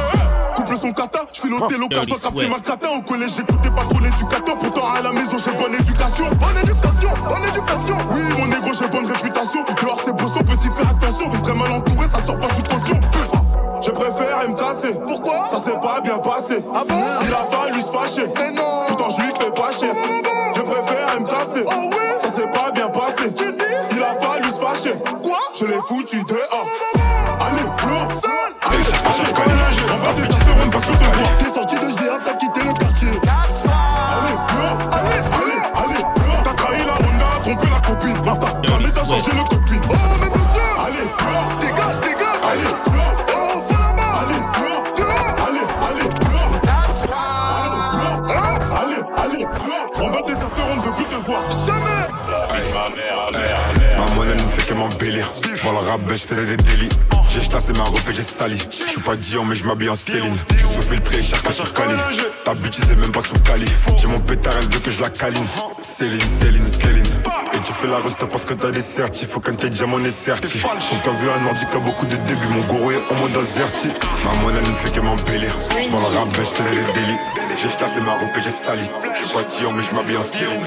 [0.56, 2.88] Couple son kata, je fais l'hôtel au cache, capter ma cata.
[2.90, 4.58] Au collège, j'écoutais pas trop l'éducateur.
[4.58, 6.26] Pourtant, à la maison, j'ai bonne éducation.
[6.40, 7.98] Bonne éducation, bonne éducation.
[8.10, 9.64] Oui, mon négro, j'ai bonne réputation.
[9.80, 11.30] Dehors, c'est brosson, petit, fais attention.
[11.30, 13.00] Très mal entouré, ça sort pas sous caution.
[15.08, 15.48] Pourquoi?
[15.50, 16.64] Ça s'est pas bien passé.
[16.74, 16.96] Ah bon?
[17.28, 18.28] Il a fallu se fâcher.
[18.36, 19.90] Mais non Pourtant je lui fais pas chier.
[20.56, 21.64] Je préfère me casser.
[21.68, 23.34] Oh oui Ça s'est pas bien passé.
[23.92, 24.96] Il a fallu se fâcher.
[25.24, 25.40] Quoi?
[25.56, 26.68] Je l'ai foutu dehors.
[56.18, 56.90] Je fais des délits.
[57.30, 58.58] J'ai chassé ma robe et j'ai sali.
[58.72, 60.36] Je suis pas Dion, mais je m'habille en Céline.
[60.50, 61.94] Je suis sous filtré, cher pas sur Cali.
[62.44, 63.68] Ta bitch, c'est même pas sous Cali.
[64.00, 65.46] J'ai mon pétard, elle veut que je la câline.
[65.84, 67.06] Céline, Céline, Céline.
[67.54, 69.30] Et tu fais la reste parce que t'as des certifs.
[69.30, 70.64] Faut qu'un tes diamants est certif.
[70.64, 73.38] Quand t'as vu un ordi qui a beaucoup de débuts, mon goro est en mode
[73.38, 73.90] azerti.
[74.26, 75.54] Ma monnaie ne fait que m'embellir.
[75.92, 77.37] Pour le rap, je des délits.
[77.58, 78.84] J'ai chassé ma robe et j'ai sali.
[79.14, 80.62] Je suis pas Dion, mais je m'habille en Céline.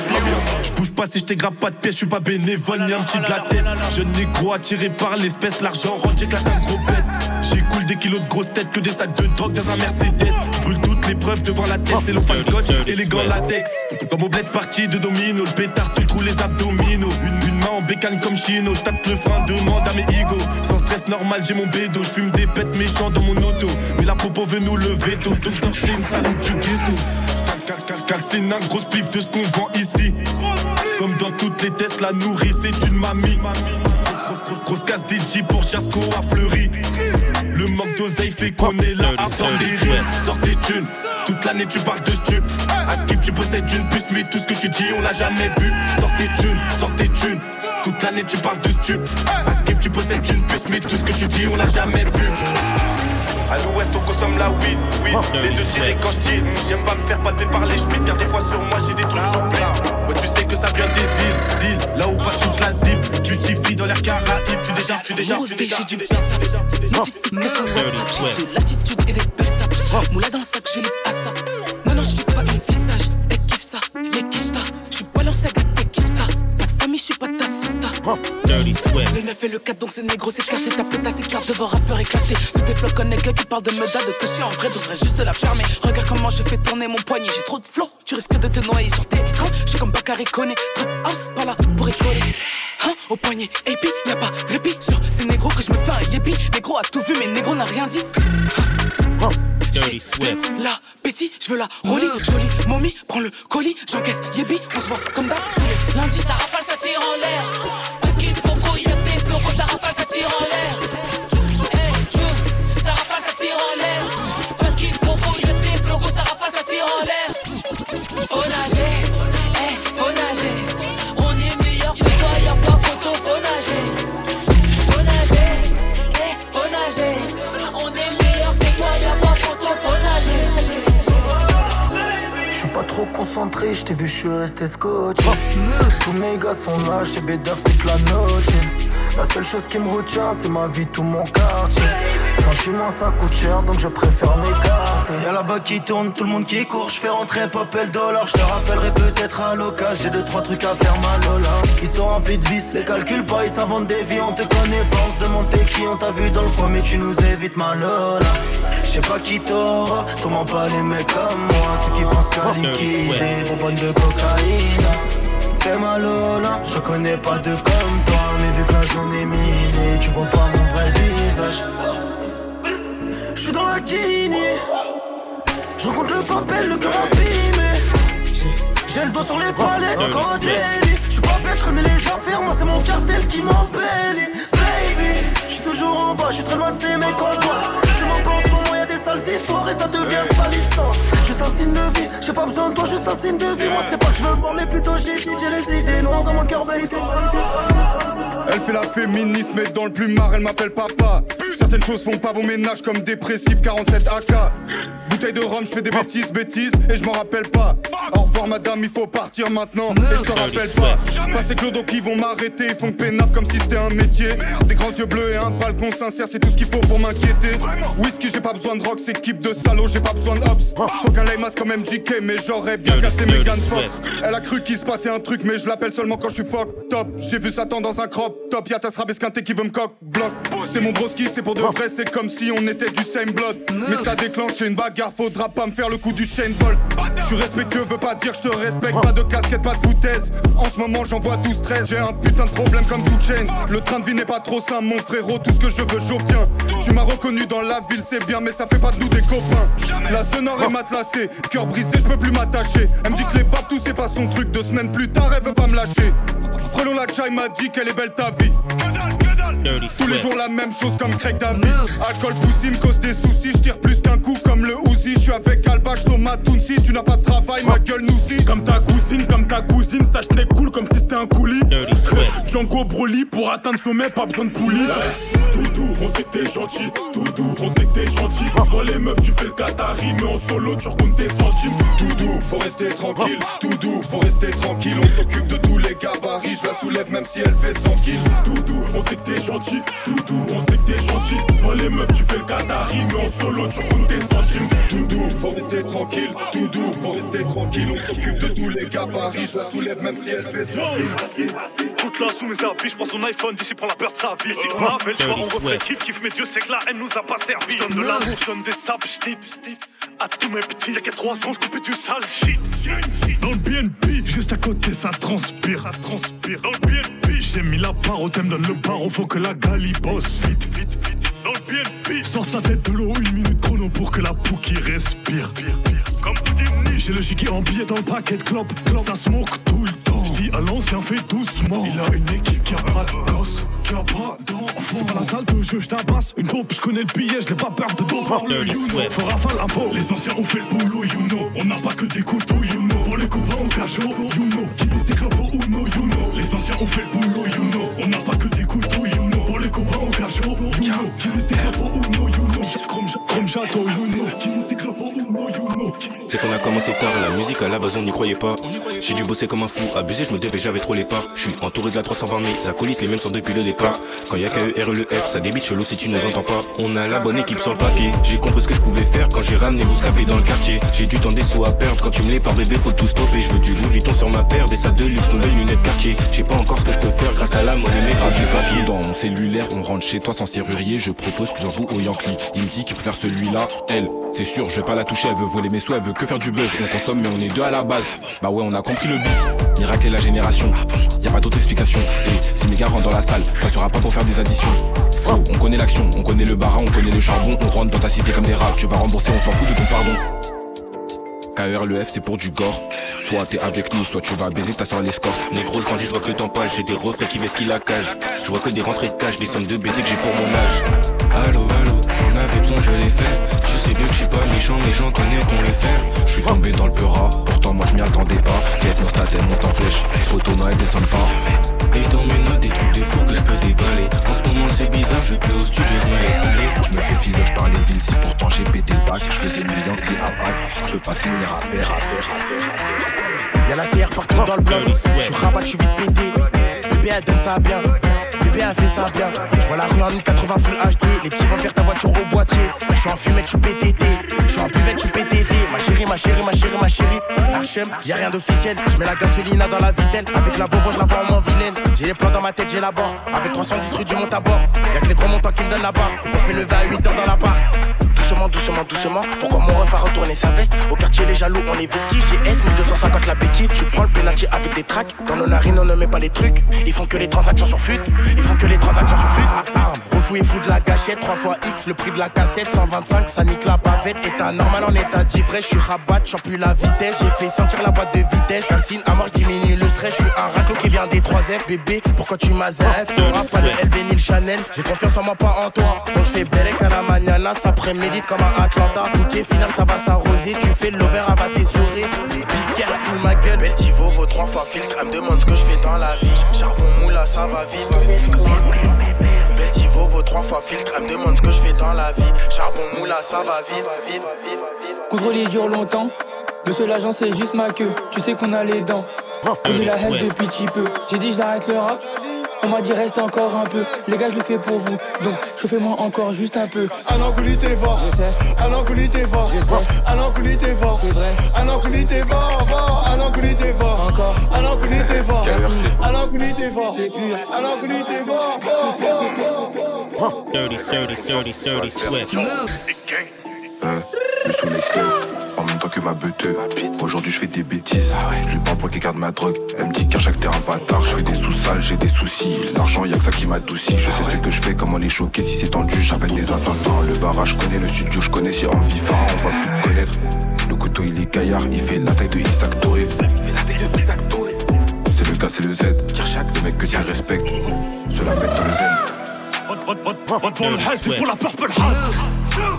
[0.62, 3.00] Je bouge pas si je t'égrappe pas de pièces, je suis pas bénévole ni un
[3.00, 3.64] petit de la tête.
[3.96, 7.04] Jeune négro attiré par l'espèce, l'argent rentre, j'éclate un gros bête.
[7.42, 10.32] J'écoule des kilos de grosses têtes, que des sacs de drogue dans un Mercedes.
[10.52, 13.22] Je brûle toutes les preuves devant la tête, c'est le fan scotch et les gants
[13.22, 13.70] latex.
[14.10, 17.08] Comme au bled parti de domino, le pétard te trouve les abdominaux.
[17.90, 20.38] Bécane comme chino, le frein, demande à mes ego.
[20.62, 23.66] Sans stress normal, j'ai mon bédo, je fume des pètes méchants dans mon auto.
[23.98, 26.94] Mais la popo veut nous lever tôt, donc je chez une salope du ghetto.
[28.06, 30.14] Calcine un gros spliff de ce qu'on vend ici.
[30.98, 33.38] Comme dans toutes les tests, la nourrice c'est une mamie.
[34.26, 36.70] Grosse, grosse, grosse, casse jeeps pour Chasco à Fleury.
[37.52, 40.24] Le manque d'oseille fait qu'on est là à prendre des.
[40.24, 40.38] Sors
[41.26, 42.44] toute l'année tu parles de stup.
[42.68, 45.50] À skip, tu possèdes une puce, mais tout ce que tu dis, on l'a jamais
[45.58, 45.72] vu.
[46.00, 46.89] Sors tes thunes, sors.
[48.00, 49.00] Toute l'année tu parles de stup.
[49.26, 52.04] À skip, tu possèdes une puce, mais tout ce que tu dis, on l'a jamais
[52.04, 52.28] vu.
[53.50, 55.42] À l'ouest, on consomme la weed, weed.
[55.42, 58.16] Les yeux tirés quand je dis, j'aime pas me faire palper par les schmitts, car
[58.16, 59.58] des fois sur moi j'ai des trucs j'oublie.
[60.08, 63.22] Ouais, tu sais que ça vient des îles, îles, là où passe toute la zip.
[63.22, 65.76] Tu t'y dans l'air caraïbe, tu déjà, tu déjà, tu déjà.
[65.86, 66.04] J'ai du
[66.90, 70.10] Notification WhatsApp, j'ai de l'attitude et des belles sapes.
[70.12, 71.59] Moula dans le sac, je l'ai à
[78.14, 80.70] Le 9 et le 4, donc c'est négro, c'est carté.
[80.70, 82.34] Ta pétasse, carte devant rappeur éclaté.
[82.54, 85.32] Tous tes flocs connais qui parlent de meda, de toucher en vrai, devrait juste la
[85.32, 85.62] fermer.
[85.82, 87.88] Regarde comment j'ai fait tourner mon poignet, j'ai trop de flow.
[88.04, 89.50] Tu risques de te noyer sur tes rangs.
[89.64, 90.48] Je suis comme Bakary trap
[91.04, 92.34] house, pas là pour rigoler.
[92.84, 95.92] Hein, au poignet, et puis y'a pas de sur ces négros que je me fais
[95.92, 96.34] un yépi.
[96.54, 98.00] Négro a tout vu, mais négro n'a rien dit.
[99.80, 100.52] Dirty Swift.
[100.58, 104.86] La petit, je veux la rollie, jolie momie, prends le colis, j'encaisse yébi, on se
[104.86, 106.20] voit comme d'hab tous les lundis.
[106.26, 107.42] Ça rafale, ça tire en l'air.
[108.00, 110.72] Paquet poco, y'a des flocos, ça rafale, ça tire en l'air.
[111.72, 114.02] Hey, juice, ça rafale, ça tire en l'air.
[114.58, 117.28] Paquet poco, y'a des flocos, ça rafale, ça tire en l'air.
[118.28, 118.79] Faut nager,
[133.00, 135.24] trop concentré, je t'ai vu, je suis resté scotché.
[136.00, 138.46] Tous mes gars sont là, chez Bédaf toute la noche.
[139.16, 141.82] La seule chose qui me retient, c'est ma vie, tout mon quartier.
[142.44, 145.12] Sentiment, ça coûte cher, donc je préfère m'écarter.
[145.24, 146.88] Y'a là-bas qui tourne, tout le monde qui court.
[146.88, 148.26] Je fais rentrer pop et le dollar.
[148.26, 149.96] Je te rappellerai peut-être à l'occasion.
[150.02, 151.48] J'ai deux, trois trucs à faire, ma Lola.
[151.82, 154.20] Ils sont remplis de vis, les calculs pas, ils s'inventent des vies.
[154.20, 155.82] On te connaît pas, on se demande t'es qui.
[155.86, 158.26] On t'a vu dans le coin, mais tu nous évites, ma Lola.
[158.82, 161.70] Je sais pas qui t'aura, sûrement pas les mecs comme moi.
[161.84, 165.20] Ceux qui pensent qu'à liquider, bonbonne de cocaïne.
[165.60, 168.20] Fais mal au je connais pas de comme toi.
[168.38, 171.99] Mais vu que la zone est minée, tu vois pas mon vrai visage.
[173.50, 174.54] Suis dans la Guinée.
[175.76, 177.70] Je rencontre le papel, le cœur abîmé.
[178.94, 180.96] J'ai le dos sur les palettes, encore un délit.
[181.06, 184.30] Je suis pas bête, je connais les affaires, moi c'est mon cartel qui m'embellit.
[184.52, 187.60] Baby, je suis toujours en bas, je suis très loin de ces mecs en bois.
[187.98, 190.92] Je m'en pense, moment, y'a des sales histoires et ça devient salissant.
[191.40, 193.68] Juste un signe de vie, j'ai pas besoin de toi, juste un signe de vie.
[193.70, 196.34] Moi c'est pas que je veux voir, mais plutôt j'ai j'ai les idées noires dans
[196.34, 196.86] mon cœur, baby.
[198.52, 201.22] Elle fait la féminisme mais dans le plumard, elle m'appelle papa.
[201.58, 204.34] Certaines choses font pas bon ménage comme dépressif 47 AK.
[205.08, 207.76] Bouteille de rhum, je fais des bêtises, bêtises et je m'en rappelle pas.
[208.12, 210.98] Au revoir madame, il faut partir maintenant et je te rappelle pas.
[211.32, 214.30] Passer Clodo qui vont m'arrêter, ils font pénaf comme si c'était un métier.
[214.66, 217.58] Des grands yeux bleus et un balcon sincère, c'est tout ce qu'il faut pour m'inquiéter.
[217.98, 220.74] Whisky, j'ai pas besoin de rock, c'est équipe de salauds, j'ai pas besoin de hops.
[221.02, 223.84] Faut qu'un Laymas comme MJK, mais j'aurais bien cassé Megan Fox.
[224.24, 226.44] Elle a cru qu'il se passait un truc, mais je l'appelle seulement quand je suis
[226.44, 227.06] fuck top.
[227.18, 230.32] J'ai vu Satan dans un crop top, y'a ta esquinté qui veut me coq bloc.
[230.72, 233.56] T'es mon broski, c'est pour de vrai, c'est comme si on était du same blood.
[233.88, 236.78] Mais ça déclenche une bagarre, faudra pas me faire le coup du Shane Bolt.
[237.16, 240.32] Je suis respectueux, veut pas dire je te respecte, pas de casquette, pas de foutaise.
[240.56, 243.46] En ce moment j'en vois 12-13, j'ai un putain de problème comme tout chains.
[243.68, 246.00] Le train de vie n'est pas trop simple, mon frérot, tout ce que je veux
[246.00, 246.48] j'obtiens.
[246.82, 249.22] Tu m'as reconnu dans la ville, c'est bien, mais ça fait pas de nous des
[249.22, 249.68] copains.
[250.10, 250.68] La sonore est
[251.50, 252.88] cœur brisé, je peux plus m'attacher.
[253.04, 255.30] Elle me dit que les papes, tout c'est pas son truc, deux semaines plus tard,
[255.36, 256.12] elle veut pas me lâcher.
[256.72, 258.52] Frelon la chai m'a dit qu'elle est belle ta vie.
[259.98, 261.64] Tous les jours la même chose comme Craig David.
[262.08, 265.14] Alcool poussy me cause des soucis, je tire plus qu'un coup comme le Uzi.
[265.14, 268.20] Je suis avec Albash sur ma si tu n'as pas de travail, ma gueule nous.
[268.46, 271.49] Comme ta cousine, comme ta cousine, ça j'étais cool comme si c'était un coulis.
[272.50, 274.88] Django Broly pour atteindre sommet, pas besoin de poulie.
[275.54, 278.44] Doudou, on sait que t'es gentil, Doudou, on sait que t'es gentil.
[278.54, 281.76] Quand les meufs, tu fais le Qatari, mais en solo, tu recomptes tes centimes.
[281.98, 284.96] Doudou, faut rester tranquille, Doudou, faut rester tranquille.
[285.00, 285.94] On s'occupe de tous les
[286.30, 288.20] gabarits, je la soulève même si elle fait 100 kills.
[288.44, 291.36] Doudou, on sait que t'es gentil, Doudou, on sait que t'es gentil.
[291.62, 294.68] Quand les meufs, tu fais le Qatari, mais en solo, tu recomptes tes centimes.
[294.90, 297.88] Doudou, faut rester tranquille, Doudou, faut rester tranquille.
[297.92, 300.80] On s'occupe de tous les gabarits, je la soulève même si elle fait 100
[301.34, 301.46] kills.
[301.96, 304.34] Toute là sous mes habits, je prends son iPhone, d'ici prend la peur de sa
[304.44, 304.54] vie.
[304.54, 306.98] Si on avait le choix, on refait kiff kiff, mais Dieu sait que la haine
[306.98, 307.76] nous a pas servi.
[307.78, 309.30] Je donne de l'amour, je donne des sables, je
[310.20, 310.92] à tous mes petits.
[310.92, 312.60] Y'a qu'à 3 ans, je coupe du sale shit.
[313.40, 315.82] Dans le BNP, juste à côté, ça transpire.
[315.82, 316.19] Ça transpire.
[316.62, 319.54] Dans le BNP, j'ai mis la barre au thème, donne le barreau, faut que la
[319.54, 321.32] gali bosse vite, vite, vite.
[321.44, 324.56] Dans le BNP, sors sa tête de l'eau, une minute chrono pour que la poux
[324.56, 325.50] qui respire.
[325.52, 326.04] Pire, pire.
[326.22, 328.72] Comme Houdini, j'ai le giga en billet dans le paquet de clopes.
[329.06, 330.24] Ça smoke tout le temps.
[330.24, 331.86] J'dis à l'ancien, fait doucement.
[331.86, 334.66] Il a une équipe qui a pas de gosse, qui a pas d'enfant.
[334.92, 337.88] C'est pas la salle de jeu, j'tabasse une taupe, j'connais le billet, j'l'ai pas peur
[337.96, 339.00] de devoir le you know.
[339.08, 339.88] Faut rafale info.
[339.94, 341.48] Les anciens ont fait le boulot, you know.
[341.54, 342.79] On n'a pas que des couteaux, you
[343.32, 343.40] you.
[344.76, 346.10] Qui no, you.
[346.34, 347.90] Les anciens ont fait le boulot, you know.
[348.02, 349.44] On n'a pas que des couteaux, you know.
[349.44, 351.10] Pour les copains, on cachot, you know.
[351.18, 352.28] Qui mise des crapauds ou no,
[356.28, 358.54] C'est qu'on a commencé tard, la musique à la base on n'y croyait pas.
[359.00, 361.22] J'ai dû bosser comme un fou, abusé, je me devais, j'avais trop les pas.
[361.34, 363.98] Je suis entouré de la 320 mes acolytes, les mêmes sont depuis le départ.
[364.28, 366.60] Quand y a KE, RE, le F, ça débite chelou si tu nous entends pas.
[366.78, 368.12] On a la bonne équipe sur le papier.
[368.22, 370.78] J'ai compris ce que je pouvais faire quand j'ai ramené Bouscapé dans le quartier.
[370.92, 373.08] J'ai du temps des sous à perdre, quand tu me les par bébé, faut tout
[373.08, 373.42] stopper.
[373.42, 376.16] Je veux du Louis Vuitton sur ma paire, des sacs de luxe, nouvelles lunettes quartier.
[376.30, 378.46] J'ai pas encore ce que je peux faire grâce à la monnaie, mais faut du
[378.46, 378.84] papier.
[378.86, 381.00] Dans mon cellulaire, on rentre chez toi sans serrurier.
[381.00, 382.36] Je propose plusieurs bouts au Yankee.
[382.60, 384.10] Il me dit qu'il préfère celui-là, elle.
[384.32, 386.26] C'est sûr, je vais pas la toucher, elle veut voler mes sous, elle veut que
[386.26, 386.68] faire du buzz.
[386.82, 388.04] On consomme, mais on est deux à la base.
[388.42, 389.46] Bah ouais, on a compris le bif.
[389.78, 390.70] Miracle et la génération,
[391.22, 392.00] y a pas d'autre explication.
[392.26, 394.68] Et si mes gars rentrent dans la salle, ça sera pas pour faire des additions.
[395.26, 397.56] Oh, on connaît l'action, on connaît le barin, on connaît le charbon.
[397.62, 399.74] On rentre dans ta cité comme des rats, tu vas rembourser, on s'en fout de
[399.74, 400.12] ton pardon.
[401.56, 402.78] KR, le F, c'est pour du gore.
[403.22, 405.50] Soit t'es avec nous, soit tu vas baiser ta soeur l'escorte.
[405.50, 408.18] Négro, sans je vois que le temps passe, j'ai des refrains qui vesquillent la cage.
[408.44, 410.54] Je vois que des rentrées de cash, des sommes de baisers que j'ai pour mon
[410.54, 411.19] âge.
[412.78, 413.40] Je l'ai fait.
[413.66, 416.04] Tu sais bien que je suis pas méchant, mais j'en connais qu'on les fait.
[416.24, 418.62] Je suis tombé dans le peura, pourtant moi je m'y attendais pas.
[418.80, 421.96] Quête mon monte en flèche, poteau noir descend pas.
[421.96, 424.06] Et dans mes notes, des trucs de fou que je peux déballer.
[424.28, 426.68] En ce moment, c'est bizarre, je peux au studio, je me laisse aller.
[426.88, 429.22] Je me fais filoche par les villes, si pourtant j'ai pété le bac.
[429.28, 430.54] Je faisais millions de à bac.
[430.86, 433.70] Je peux pas finir à paix, à.
[433.70, 434.82] Y'a la CR partout dans le bloc.
[435.16, 436.32] Je suis rabat, je suis vite pété.
[436.88, 437.82] Bébé, elle donne ça bien.
[438.62, 439.26] A fait ça bien.
[439.52, 441.24] Je vois la rue en 1080 full HD.
[441.24, 442.58] Les petits vont faire ta voiture au boîtier.
[442.90, 444.04] Je suis en fumette, je suis PTT.
[444.42, 445.54] Je suis en buvette, je suis PTT.
[445.72, 447.20] Ma chérie, ma chérie, ma chérie, ma chérie.
[447.54, 448.76] Archem, y'a rien d'officiel.
[448.86, 450.24] Je mets la gasolina dans la vitelle.
[450.34, 451.74] Avec la Volvo, je la vois en moins vilaine.
[451.94, 453.14] J'ai les plans dans ma tête, j'ai la barre.
[453.32, 454.60] Avec 310 rue du monte à bord.
[454.94, 456.10] Y'a que les gros montants qui me donnent la barre.
[456.26, 457.56] On se fait lever à 8 heures dans la part.
[458.30, 459.20] Doucement, doucement, doucement.
[459.40, 460.76] Pourquoi mon ref a retourné sa veste?
[460.88, 462.20] Au quartier, les jaloux, on est vesquis.
[462.28, 463.66] J'ai S, 1250 la béquille.
[463.74, 465.12] Tu prends le penalty avec des tracks.
[465.26, 466.64] Dans nos narines, on ne met pas les trucs.
[466.86, 467.98] Ils font que les transactions sur fut.
[468.36, 470.14] Ils font que les transactions sur fut.
[470.14, 471.18] Refou et fou de la gâchette.
[471.18, 472.70] 3 fois X, le prix de la cassette.
[472.72, 474.24] 125, ça nique la bavette.
[474.24, 475.64] État normal en état d'ivresse.
[475.64, 477.16] Je suis rabat, j'en plus la vitesse.
[477.20, 478.66] J'ai fait sentir la boîte de vitesse.
[478.68, 480.14] Calcine à mort, diminue le stress.
[480.16, 481.66] Je suis un raclo qui vient des 3F.
[481.66, 484.60] Bébé, pourquoi tu m'as T'auras pas le LV ni le Chanel.
[484.70, 486.04] J'ai confiance en moi, pas en toi.
[486.14, 486.46] Donc je fais
[486.84, 487.54] à la mañana.
[487.60, 487.72] Ça
[488.26, 489.04] comme un Atlanta.
[489.14, 490.52] Bouquet final, ça va s'arroser.
[490.60, 492.06] Tu fais l'over, à tes souris.
[492.76, 493.58] Careful, ma gueule.
[493.58, 494.96] Beltivo vaut trois fois filtre.
[495.00, 496.32] Elle me demande ce que je fais dans la vie.
[496.52, 497.88] Charbon moula, ça va vite.
[499.56, 500.92] Beltivo vaut trois fois filtre.
[500.96, 502.32] Elle me demande ce que je fais dans la vie.
[502.50, 503.86] Charbon moula, ça va vite.
[504.06, 504.98] vite, vite.
[505.10, 506.08] Contrôler dure longtemps.
[506.66, 507.90] Le seul agent c'est juste ma queue.
[508.12, 509.04] Tu sais qu'on a les dents.
[509.64, 510.84] Connu la haine depuis petit peu.
[511.10, 512.02] J'ai dit j'arrête le rap.
[512.62, 513.84] On m'a dit reste encore un peu.
[514.08, 514.96] Les gars, je le fais pour vous.
[515.24, 516.88] Donc, chauffez-moi encore juste un peu.
[517.08, 518.00] Un enculé t'es fort.
[518.10, 518.30] Je sais.
[518.58, 519.50] Un enculé t'es fort.
[519.54, 519.74] Je sais.
[520.06, 520.98] Un enculé t'es fort.
[521.02, 521.30] C'est vrai.
[521.56, 523.04] Un enculé t'es fort.
[523.06, 524.08] Un enculé t'es fort.
[524.08, 524.34] Encore.
[524.52, 525.46] Un enculé t'es fort.
[526.02, 526.94] Un enculé t'es fort.
[526.96, 527.36] C'est pur.
[527.52, 528.60] Un enculé t'es fort.
[530.52, 532.34] Dirty, dirty, dirty, dirty Swift.
[533.82, 534.00] Euh,
[534.46, 535.39] le sous les steaks, en même
[535.80, 536.56] temps que ma buteuse.
[537.02, 538.12] Aujourd'hui, je fais des bêtises.
[538.46, 539.56] Je lui parle pour qu'il garde ma drogue.
[539.78, 542.60] Elle me dit qu'à chaque terrain bâtard, je fais des sous-sales, j'ai des soucis.
[542.76, 543.96] L'argent, y'a que ça qui m'adoucit.
[543.98, 545.42] Je sais ce que je fais, comment les choquer.
[545.42, 547.00] Si c'est tendu, j'appelle des assassins.
[547.08, 548.52] Le barrage, je connais le studio, je connais.
[548.52, 550.18] Si en bifard, on va plus connaître.
[550.68, 553.08] Le couteau, il est gaillard, il fait la taille de Isaac Touré.
[553.20, 553.28] Il
[553.64, 553.84] fait de.
[555.16, 555.80] C'est le K, c'est le Z.
[556.54, 557.46] Le mec que tu respectes,
[558.10, 558.96] cela met dans le zen.
[561.16, 562.14] Pour la purple haze.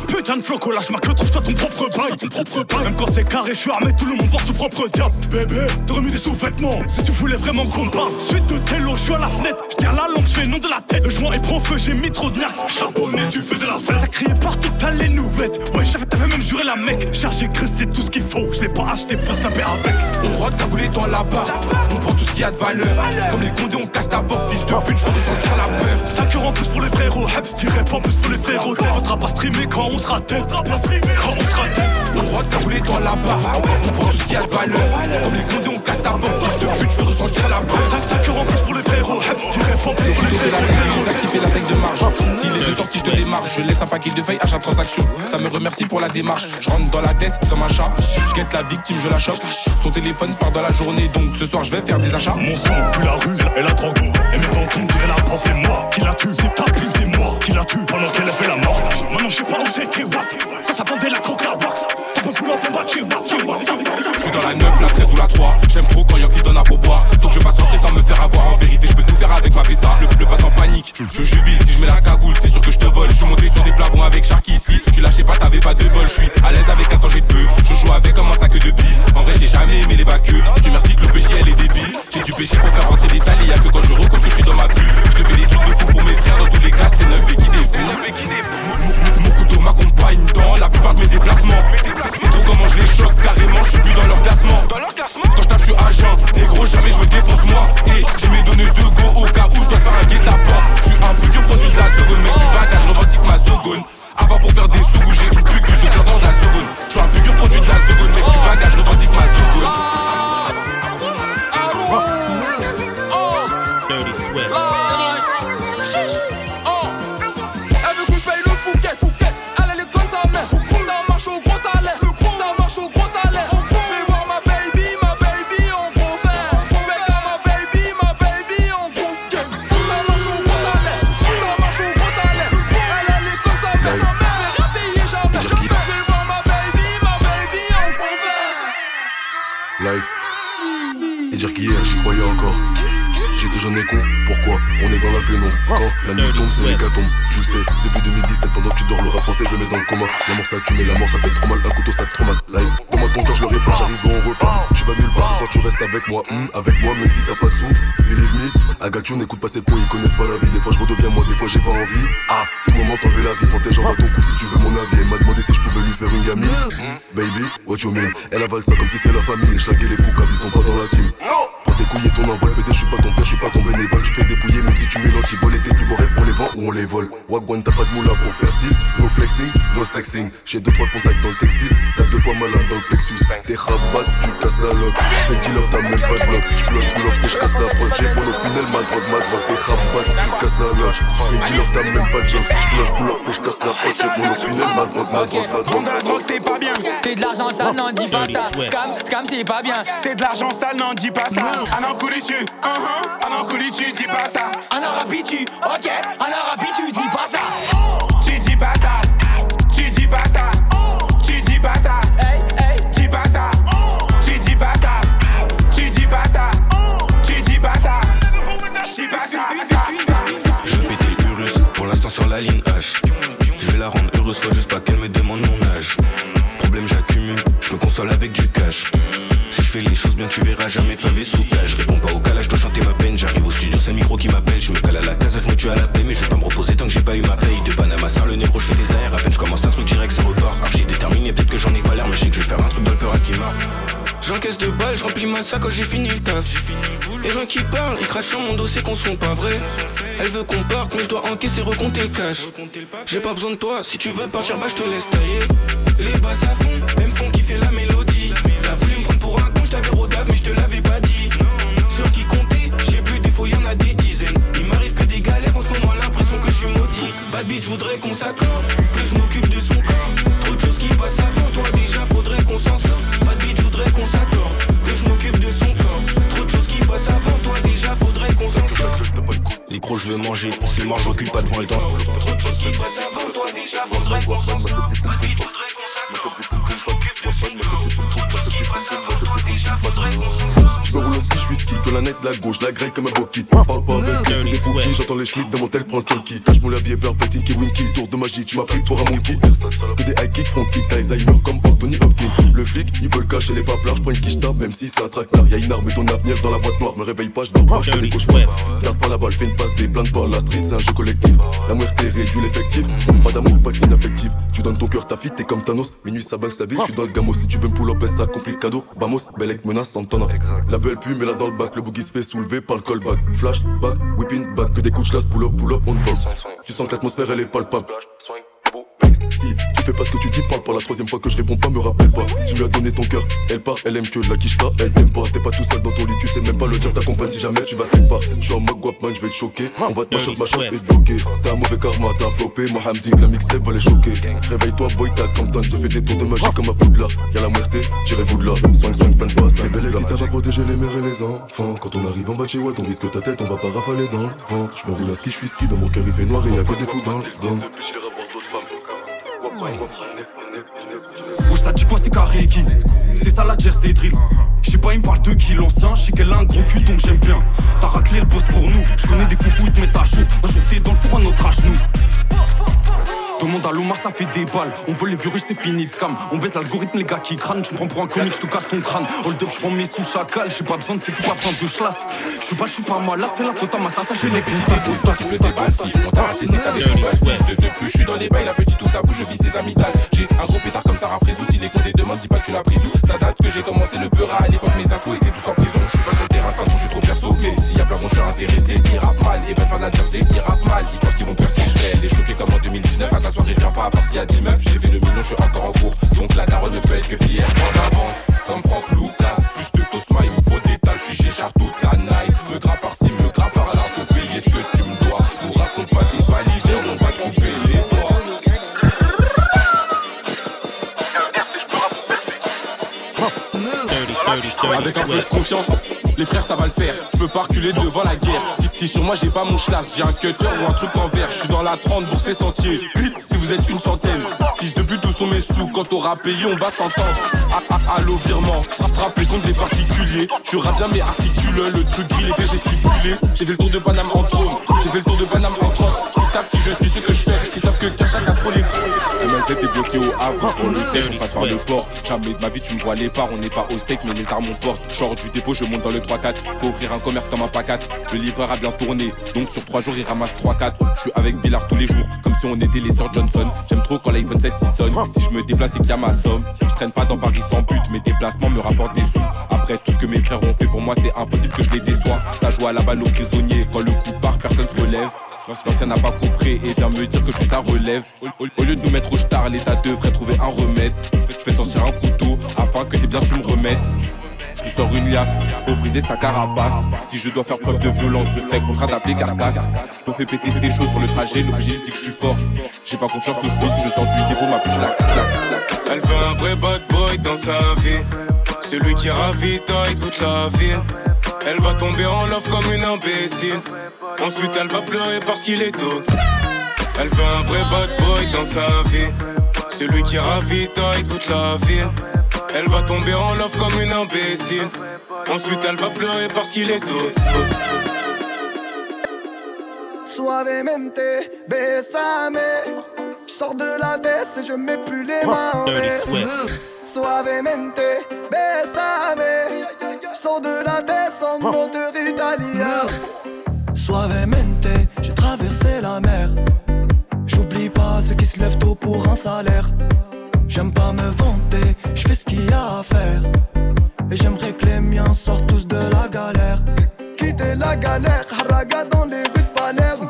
[0.08, 2.18] Putain de floco, lâche ma queue, trouve-toi ton propre bail.
[2.18, 2.84] Ton propre bail.
[2.84, 5.14] Même quand c'est carré, je suis armé, tout le monde porte son propre diable.
[5.30, 8.12] Bébé, t'aurais mis des sous-vêtements si tu voulais vraiment qu'on parle.
[8.20, 10.58] Suite de télo, je suis à la fenêtre, je tiens la langue, je fais nom
[10.58, 11.04] de la tête.
[11.04, 12.60] Le joint est prend feu, j'ai mis trop de nax.
[12.68, 14.02] Charbonné, tu faisais la fête.
[14.02, 15.52] T'as crié partout, t'as les nouvelles.
[15.74, 17.14] Ouais, t'avais même juré la mec.
[17.14, 18.52] Chargé, Chris, c'est tout ce qu'il faut.
[18.52, 19.96] Je l'ai pas acheté pour snapper avec.
[20.24, 21.62] On rote cagoulé dans la barre.
[21.92, 22.88] On prend tout ce qu'il y a de valeur.
[23.32, 25.98] Comme les condés, on casse ta porte, fils de pute, je ressentir la peur.
[26.06, 28.76] 5 euros en plus pour les frérots, Hebs dirait pas en plus pour les frérots.
[28.76, 28.86] T'es
[29.20, 30.44] pas streamer quand on sera tête.
[30.50, 31.84] Quand on sera tête.
[32.16, 33.62] On rote cagoulé dans la barre.
[33.84, 35.24] On prend ce qu'il y a de valeur.
[35.24, 37.80] Comme les condés, ta porte, fils de pute, je veux ressentir la peur.
[38.00, 40.38] 5 euros en plus pour les frérots, Hebs dirait pas en plus pour les
[41.32, 42.00] C'est la taille de marge.
[42.34, 43.44] Si les deux sorties, je te démarre.
[43.56, 45.06] Je laisse un paquet de feuilles à chaque transaction.
[45.30, 46.48] Ça me remercie pour la démarche.
[46.60, 47.92] Je rentre dans la tête comme un chat.
[48.00, 49.40] Je guette la victime, je la chope.
[49.82, 52.36] Son téléphone part dans la journée, donc ce soir je vais faire des achats.
[52.36, 53.98] Mon sang pue la rue et la drogue.
[54.34, 55.40] Et mes ventons dirait la drogue.
[55.44, 58.30] C'est moi qui la tue, c'est ta plus, c'est moi qui la tue pendant qu'elle
[58.30, 58.86] a fait la morte.
[59.12, 60.24] Maintenant je sais pas où t'étais, what
[60.68, 61.88] Quand ça vendait la coke, la wax.
[62.88, 65.58] Je suis dans la 9, la 13 ou la 3.
[65.70, 67.06] J'aime trop quand Yankee donne à boire.
[67.22, 68.54] Donc je passe rentrer sans me faire avoir.
[68.54, 70.00] En vérité, je peux tout faire avec ma PSA.
[70.02, 70.94] Le, le passe en panique.
[70.98, 72.34] Je, jubile si je mets la cagoule.
[72.42, 73.10] C'est sûr que je te vole.
[73.10, 74.82] Je suis monté sur des plafonds avec Sharky ici.
[74.94, 76.08] Tu lâchais pas, t'avais pas de bol.
[76.08, 77.46] Je suis à l'aise avec un sangé de peu.
[77.70, 78.98] Je joue avec comme un sac de billes.
[79.16, 80.24] En vrai, j'ai jamais aimé les bacs.
[80.24, 81.96] Dieu merci que le péché, elle est débile.
[82.14, 83.46] J'ai du péché pour faire rentrer des talés.
[83.46, 84.94] Y'a que quand je recompte que je suis dans ma bulle.
[85.06, 86.38] Je te fais des trucs de fou pour mes frères.
[86.38, 88.32] Dans tous les cas, c'est 9 qui défoule.
[89.62, 91.64] M'accompagne dans la plupart de mes déplacements.
[92.20, 93.64] C'est trop comment je les choque carrément.
[93.64, 94.62] Je suis plus dans leur classement.
[94.68, 96.18] Quand je tape, je suis agent.
[96.36, 97.68] Et gros, jamais je me défonce moi.
[97.88, 100.62] Et j'ai mes donneuses de go au cas où je dois faire un guet-apens.
[100.84, 102.22] Je suis un pur produit de la seconde.
[102.24, 103.84] Mec, du bagage, je revendique ma seconde.
[104.18, 106.68] Avant pour faire des sous, j'ai une pugus de Jordan de la seconde.
[106.88, 108.12] Je suis un pur produit de la seconde.
[108.12, 108.91] Mec, du bagage, revendique
[145.02, 145.54] dans la pénombre.
[145.68, 147.10] Quand la nuit tombe, c'est l'hécatombe.
[147.32, 149.70] Tu le sais, depuis 2017, pendant que tu dors, le rap français, je le mets
[149.70, 150.06] dans le coma.
[150.28, 151.60] La mort ça tue, mais la mort ça fait trop mal.
[151.66, 152.38] Un couteau ça te traumate.
[152.52, 154.68] Like, donne-moi ton cœur, je le répare, j'arrive en repas.
[154.76, 156.24] Tu vas nulle part, ce soir tu restes avec moi.
[156.30, 157.66] Hmm, avec moi, même si t'as pas de sous.
[158.08, 160.52] Believe me, Agatio n'écoute pas ses cons, ils connaissent pas la vie.
[160.52, 162.08] Des fois je redeviens moi, des fois j'ai pas envie.
[162.30, 164.98] Ah, tout moment t'enlever la vie, protège j'envoie ton cou si tu veux mon avis.
[165.00, 166.50] Elle m'a demandé si je pouvais lui faire une gamine.
[167.16, 168.12] Baby, what you mean?
[168.32, 169.50] Elle avale ça comme si c'est la famille.
[169.52, 171.10] Les et les poucas, ils sont pas dans la team.
[171.78, 172.54] Tes couilles et ton envol.
[172.54, 174.02] PD, je suis pas ton père, je suis pas ton bénévole.
[174.02, 176.32] Tu fais dépouiller, même si tu mélanges, tu voles tes plus beaux rêves, on les
[176.32, 177.10] vend ou on les vole.
[177.30, 178.76] Wagwan, t'as pas de moula pour faire style.
[179.00, 180.30] No flexing, no sexing.
[180.46, 181.76] J'ai deux trois contacts dans le textile.
[181.98, 183.26] T'as deux fois malade dans le plexus.
[183.44, 184.96] T'es rabat, tu casses la loque.
[185.28, 186.44] Fais dealer, t'as même pas de bloc.
[186.58, 187.92] J'ploche, pull up, je casse la prod.
[187.98, 189.46] J'ai mon opinel, ma drogue, ma drogue.
[189.48, 190.96] T'es rabat, tu casses la loque.
[190.96, 192.46] Fais dealer, t'as même pas de bloc.
[192.62, 193.94] J'ploche, pull up, je casse la prod.
[194.00, 195.74] J'ai mon opinel, ma drogue, ma drogue, ma drogue.
[195.74, 196.74] Vendre la drogue, c'est pas bien.
[197.04, 198.52] C'est de l'argent sale, n'en dis pas ça.
[198.68, 199.84] Scam, scam, c'est pas bien.
[200.04, 201.51] C'est de l'argent sale, n'en dis pas ça.
[201.52, 204.52] Un an couli tu, tu, dis pas ça.
[204.72, 205.92] Un arabi tu, ok.
[206.20, 207.40] Un arabi tu, dis pas ça.
[208.24, 209.02] Tu dis pas ça.
[209.74, 210.52] Tu dis pas ça.
[211.26, 212.02] Tu dis pas ça.
[212.92, 213.52] Dis pas ça.
[214.24, 215.02] Tu dis pas ça.
[215.76, 216.52] Tu dis pas ça.
[217.24, 218.00] Tu dis pas ça.
[218.96, 219.50] Dis pas ça.
[220.64, 223.02] Je veux péter Urus, pour l'instant sur la ligne H.
[223.60, 225.98] Je vais la rendre heureuse, faut juste pas qu'elle me demande mon âge.
[226.60, 228.90] Problème, j'accumule, je me console avec du cash.
[229.72, 231.70] Fais les choses bien, tu verras jamais favé sous cage.
[231.70, 233.18] Je réponds pas au calage, je dois chanter ma peine.
[233.18, 234.60] J'arrive au studio, c'est le micro qui m'appelle.
[234.60, 236.28] Je me cale à la casa, je me tue à la paix, mais je vais
[236.28, 237.62] pas me reposer tant que j'ai pas eu ma paye.
[237.66, 239.14] De Panama, ça le négro, je fais des airs.
[239.14, 240.58] À peine je commence un truc direct, ça repart.
[240.62, 242.60] Archi déterminé, peut-être que j'en ai pas l'air, mais je sais que je vais faire
[242.60, 243.62] un truc dans le peur qui marque.
[244.22, 246.54] J'encaisse de balles, je remplis ma sac quand j'ai fini le taf.
[247.24, 249.58] Et rien qui parle, ils crachent sur mon dos, c'est qu'on sont pas vrais.
[250.20, 252.46] Elle veut qu'on parte, mais je dois encaisser, recompter le cash.
[253.06, 256.12] J'ai pas besoin de toi, si tu veux partir, bah je te laisse tailler.
[256.12, 257.12] Les basses à fond, même
[267.62, 270.16] bitch, voudrais qu'on s'accorde, que je m'occupe de son corps.
[270.42, 273.26] Trop de choses qui passent avant toi, déjà faudrait qu'on s'en sorte.
[273.26, 276.04] Bad bitch, voudrais qu'on s'accorde, que je m'occupe de son corps.
[276.30, 279.12] Trop de choses qui passent avant toi, déjà faudrait qu'on s'en sorte.
[279.70, 281.82] Les crocs, je veux manger, c'est mort, je recule pas devant le temps.
[282.20, 285.02] Trop de choses qui passent avant toi, déjà faudrait qu'on s'en sorte.
[285.04, 285.41] Bad bitch,
[291.92, 293.44] la net, la gauche, la grille comme un bokit.
[293.44, 296.04] Parle pas avec elle, c'est des bookies, j'entends les schmitts dans mon tel, prends le
[296.04, 296.42] talkie.
[296.42, 299.12] Cache mon labier, beurre, pétine, qui winky, tour de magie, tu m'as pris pour un
[299.12, 299.38] monkey.
[299.98, 302.30] Que des high kicks, front kick, t'as Alzheimer comme Anthony Hopkins.
[302.54, 304.90] Le flic, il veut le cacher, les paplards, je prends une quiche tape, même si
[304.90, 305.48] c'est un traquenard.
[305.48, 307.66] Y'a une arme et ton avenir dans la boîte noire, me réveille pas, je dors
[307.66, 308.48] pas, je fais des cauchemars.
[308.84, 310.94] Garde pas la balle, fais une passe, des plaintes pas, la street, c'est un jeu
[310.94, 311.32] collectif.
[311.68, 312.86] La muerte réduit l'effectif,
[313.24, 314.32] pas d'amour, pas d'inaffectif.
[314.54, 315.98] Tu donnes ton cœur, ta fille, t'es comme Thanos.
[316.06, 317.34] Minuit, ça bug sa vie, je suis dans le gamos.
[317.34, 318.84] Si tu veux me pull up, le cadeau.
[319.00, 320.28] Bamos, Belek, menace, Santana.
[320.70, 322.84] La belle pue, mais là dans le bac, le boogie se fait soulever par le
[322.84, 323.20] callback.
[323.34, 326.28] Flash, back, whipping back, que des coups de pull up, pull up, on box.
[326.66, 327.88] Tu sens que l'atmosphère elle est palpable.
[329.30, 331.38] Si tu fais pas ce que tu dis, parle pas la troisième fois que je
[331.38, 332.26] réponds pas, me rappelle pas.
[332.48, 334.92] Tu lui as donné ton cœur, elle part, elle aime que la quiche pas, elle
[334.94, 335.24] t'aime pas.
[335.32, 337.40] T'es pas tout seul dans ton lit, tu sais même pas le job t'accompagne si
[337.40, 338.20] jamais tu vas quelque part.
[338.40, 339.72] Je suis en mode guapman, je vais te choquer.
[339.80, 341.18] On va te macher ma chatte et te bloquer.
[341.42, 342.72] T'as un mauvais karma, t'as flopé.
[342.72, 344.14] Mohamed dit que la mixtape va les choquer.
[344.50, 347.10] Réveille-toi, boy, t'as comme je te fais des tours de magie comme un poudlard.
[347.34, 348.54] Y'a la muerte, j'irai vous de là.
[348.56, 349.50] Soigne, soigne, plein de pas.
[349.50, 351.76] C'est belle si t'as pas protégé les mères et les enfants.
[351.82, 353.70] Quand on arrive en bas de chez ouais, on risque ta tête, on va pas
[353.72, 354.70] rafaler dans le vent.
[354.76, 356.56] Je me roule à ski, je suis ski, dans mon cœur il fait noir et
[356.56, 357.26] y'a que des fous dans le
[361.52, 362.64] Où ça dit quoi c'est carré qui
[363.16, 364.14] C'est ça la jersey drill.
[364.62, 366.62] Je sais pas il me parle de qui l'ancien Je sais qu'elle a un gros
[366.64, 367.42] cul donc j'aime bien.
[367.80, 368.84] T'as raclé le boss pour nous.
[368.98, 371.20] Je connais des foufous ils te mettent à chaud Un jour t'es dans le four
[371.20, 371.78] un autre à genoux
[373.42, 374.72] Demande à Lomar, ça fait des balles.
[374.88, 376.16] On veut les virus, c'est fini de scam.
[376.32, 377.64] On baisse l'algorithme, les gars qui crânent.
[377.64, 379.06] Tu prends pour un comique, je te casse ton crâne.
[379.26, 380.50] Hold up, je prends mes sous chacal.
[380.56, 382.06] J'ai pas besoin de c'est tout, pas besoin de chlasse.
[382.40, 384.42] Je suis pas, je suis pas malade, c'est la faute à ma ça, j'ai les.
[384.42, 387.56] Pour toi qui te déballe si on t'a raté c'est qu'avec une bonne fils de
[387.56, 389.94] depuis je suis dans les bails la petite tout ça bouge je vis ses amygdales
[390.12, 392.52] J'ai un gros pétard comme Sarah Frézou si les comptes des demandes dis pas tu
[392.52, 395.32] l'as pris où Ça date que j'ai commencé le peur à l'époque mes impôts étaient
[395.32, 397.02] tous en prison Je suis pas sur le terrain de toute façon je suis trop
[397.02, 399.66] perso Mais s'il y a plein de je suis intéressé Ils rappent mal et ben
[399.68, 402.34] faire la jersey ils rappent mal Ils pensent qu'ils vont percer je vais les choquer
[402.34, 404.78] comme en 2019 Ta soirée je viens pas part s'il y a 10 meufs J'ai
[404.78, 405.94] fait le million je suis encore en cours.
[406.18, 409.86] Donc la daronne ne peut être que fière En avance comme Franck Lucas Plus de
[409.90, 412.31] Tosma il me faut des talles Je suis Char toute la night
[424.82, 425.66] Avec un peu de confiance,
[426.18, 426.96] les frères ça va le faire.
[427.14, 428.42] Je peux pas reculer devant la guerre.
[428.74, 431.28] Si, sur moi j'ai pas mon schlass, j'ai un cutter ou un truc en verre.
[431.32, 432.82] Je suis dans la 30 pour ces sentiers.
[433.22, 434.22] Si vous êtes une centaine,
[434.60, 435.68] piste de but où sont mes sous?
[435.74, 437.16] Quand t'auras payé, on va s'entendre.
[437.52, 438.64] Ah, ah, allô, virement,
[438.94, 440.28] frappe comptes des particuliers.
[440.52, 443.16] Je rappe bien mais articule, le truc il est fait gesticuler.
[443.36, 444.50] J'ai fait le tour de Paname en trône,
[444.84, 445.94] j'ai fait le tour de Paname en trône.
[446.18, 447.40] Ils savent qui je suis, ce que je fais.
[447.56, 448.64] Ils savent que Kershak a trop les.
[449.52, 451.88] Le MLZ est bloqué au Havre, on le tèche, on passe par le port.
[452.08, 454.14] Jamais de ma vie tu me vois les parts, on n'est pas au steak mais
[454.14, 454.80] les armes on porte.
[454.98, 456.36] Genre du dépôt, je monte dans le 3-4.
[456.60, 457.80] Faut ouvrir un commerce comme un pacat.
[458.14, 460.74] Le livreur a bien tourné, donc sur 3 jours il ramasse 3-4.
[460.96, 463.50] Je suis avec Billard tous les jours, comme si on était les sœurs Johnson.
[463.70, 464.94] J'aime trop quand l'iPhone 7 il sonne.
[465.18, 467.42] Si je me déplace et qu'il y a ma somme, je traîne pas dans Paris
[467.50, 469.20] sans but, mes déplacements me rapportent des sous.
[469.50, 471.82] Après tout ce que mes frères ont fait pour moi, c'est impossible que je les
[471.82, 472.20] déçois.
[472.40, 475.10] Ça joue à la balle aux prisonniers, quand le coup part, personne se relève.
[475.48, 478.04] L'ancien n'a pas coffré et vient me dire que je suis sa relève.
[478.40, 480.94] Au, lieu de nous mettre au star, l'état devrait trouver un remède.
[481.30, 483.80] Je fais sortir un couteau afin que tes biens tu me remettes.
[484.64, 485.30] Je sors une liasse
[485.66, 486.74] pour briser sa carapace.
[487.10, 489.56] Si je dois faire preuve de violence, je serai contraint d'appeler carcasse.
[490.08, 492.36] Je fais péter ses choses sur le trajet, l'objet dit que je suis fort.
[492.86, 494.96] J'ai pas confiance où je je sors du dépôt, ma puce la
[495.92, 498.04] Elle veut un vrai bad boy dans sa vie.
[498.62, 500.80] Celui qui ravitaille toute la ville.
[501.48, 503.60] Elle va tomber en love comme une imbécile.
[504.20, 506.16] Ensuite, elle va pleurer parce qu'il est toxique.
[507.00, 509.12] Elle veut un vrai bad boy dans sa vie.
[509.70, 511.88] Celui qui ravitaille toute la ville.
[512.54, 514.68] Elle va tomber en love comme une imbécile.
[515.32, 517.24] Ensuite, elle va pleurer parce qu'il est toxique.
[520.06, 521.00] Suavemente,
[521.48, 522.40] besame.
[523.28, 526.04] Je sors de la baisse et je mets plus les mains en l'air.
[526.84, 527.80] Suavemente,
[528.30, 529.24] besame.
[530.14, 532.86] Je sors de la baisse en moteur italien.
[533.82, 534.68] Suavemente,
[535.02, 536.30] j'ai traversé la mer.
[537.26, 539.72] J'oublie pas ceux qui se lèvent tôt pour un salaire.
[540.48, 543.24] J'aime pas me vanter, je fais ce qu'il y a à faire.
[544.12, 546.60] Et j'aimerais que les miens sortent tous de la galère.
[547.18, 550.08] Quitter la galère, haraga dans les rues de Palerme.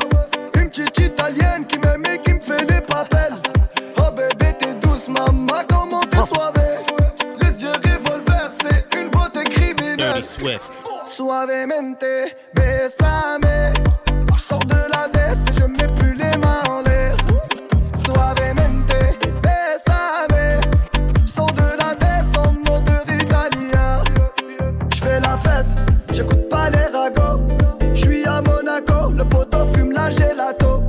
[0.55, 3.35] Une petite italienne qui m'aime et qui me fait les papels.
[3.97, 6.75] Oh bébé, t'es douce, maman, comment t'es soivée.
[7.41, 10.23] Les yeux revolver, c'est une beauté criminelle.
[11.13, 13.73] Suavemente, besame.
[14.37, 17.17] Je sors de la baisse et je mets plus les mains en l'air.
[17.93, 18.95] Suavemente,
[19.43, 20.61] besame.
[21.25, 24.01] Je sors de la baisse en moteur italien.
[24.93, 25.67] Je fais la fête,
[26.13, 27.41] j'écoute pas les ragots.
[27.93, 30.81] Je suis à Monaco, le poteau fume la gelato.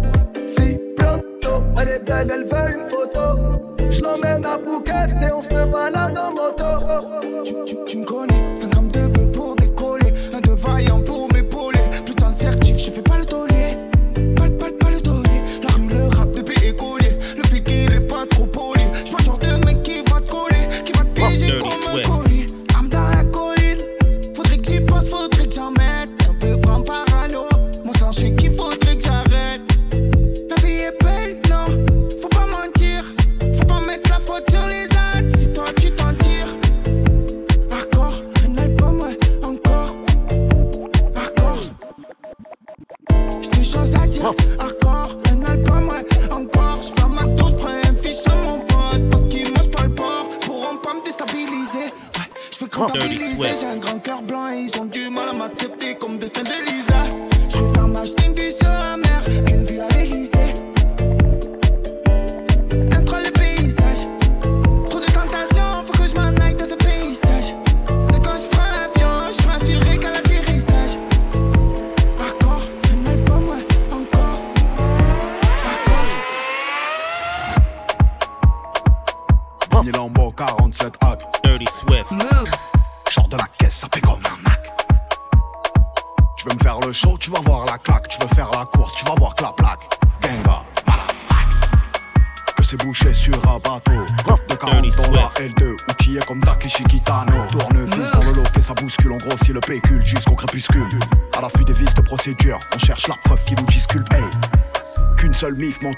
[0.46, 3.66] Si pronto, elle est belle, elle veut une photo.
[3.90, 6.64] Je l'emmène à Phuket et on se balade en moto.
[7.66, 8.31] Tu, tu me connais,
[10.88, 11.21] Un de vaillant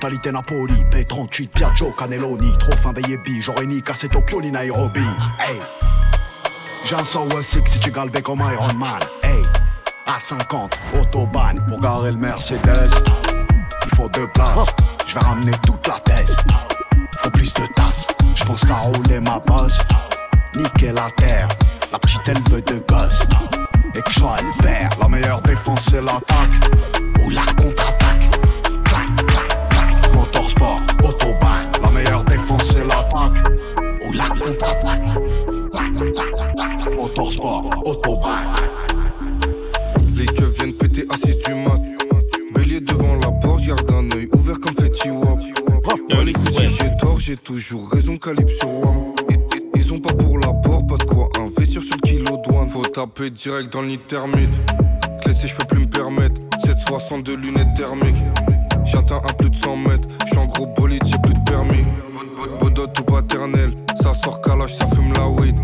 [0.05, 0.85] mentalité Napoli.
[0.91, 2.53] P38, Piaggio, Cannelloni.
[2.59, 5.01] Trop fin baby, j'aurais ni cassé Tokyo ni Nairobi.
[5.39, 5.59] Hey.
[6.85, 9.01] J'ai un Sour Six si tu galbais comme Iron Man.
[9.23, 9.41] Hey.
[10.07, 12.91] À 50, autobahn pour garer le Mercedes.
[13.87, 14.67] Il faut deux places,
[15.07, 16.37] je vais ramener toute la thèse.
[17.21, 19.79] Faut plus de tasses, je pense qu'à rouler ma bosse.
[20.57, 21.49] Niquer la terre,
[21.91, 23.21] la petite elle veut de gosse.
[23.97, 26.53] Et que je sois père, la meilleure défense c'est l'attaque.
[27.25, 28.04] Ou la contre-attaque.
[30.61, 33.45] Autobahn, la meilleure défense c'est l'attaque.
[34.07, 35.01] Ou la contre-attaque.
[36.97, 38.55] Motorsport, autobahn.
[40.17, 41.81] Les keufs viennent péter assis du mat.
[42.55, 45.39] Bélier devant la porte, garde un œil ouvert comme Fetty Wap.
[46.09, 49.13] Dans les coups, si j'ai tort, j'ai toujours raison, calibre sur Wam.
[49.77, 52.69] Ils- ont pas pour l'apport, pas de quoi investir sur le kilo douane.
[52.69, 54.55] Faut taper direct dans thermite.
[55.23, 56.41] Clé je peux plus me permettre.
[56.65, 58.54] 762 lunettes thermiques.
[58.85, 60.09] J'atteins à plus de 100 mètres.
[60.27, 61.85] J'suis en gros bolide, j'ai plus de permis.
[62.61, 63.75] Bodot ou paternel.
[64.03, 65.57] Ça sort calage, ça fume la weed.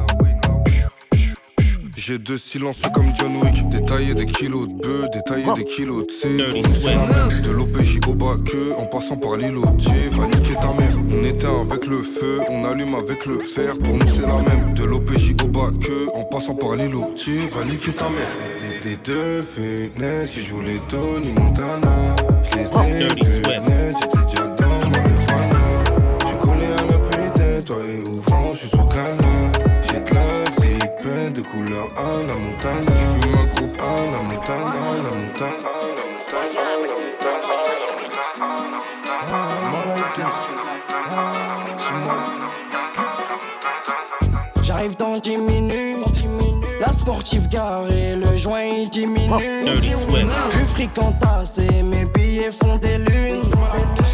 [1.96, 3.68] J'ai deux silences comme John Wick.
[3.68, 6.28] Détailler des kilos de bœufs, détailler des kilos de C.
[6.36, 9.62] De l'OPJ au bas que en passant par l'îlot.
[9.62, 10.96] Va niquer ta mère.
[11.10, 13.78] On éteint avec le feu, on allume avec le fer.
[13.78, 14.74] Pour nous c'est la même.
[14.74, 17.14] De l'OPJ au bas que en passant par l'îlot.
[17.52, 18.34] Va niquer ta mère.
[18.82, 22.16] Des deux fenêtres qui jouent les Tony Montana.
[44.62, 45.90] J'arrive dans 10 minutes.
[46.80, 49.28] La sportive garée, le joint il diminue.
[50.68, 52.06] Fric entassé, mes
[52.48, 53.42] font des lunes.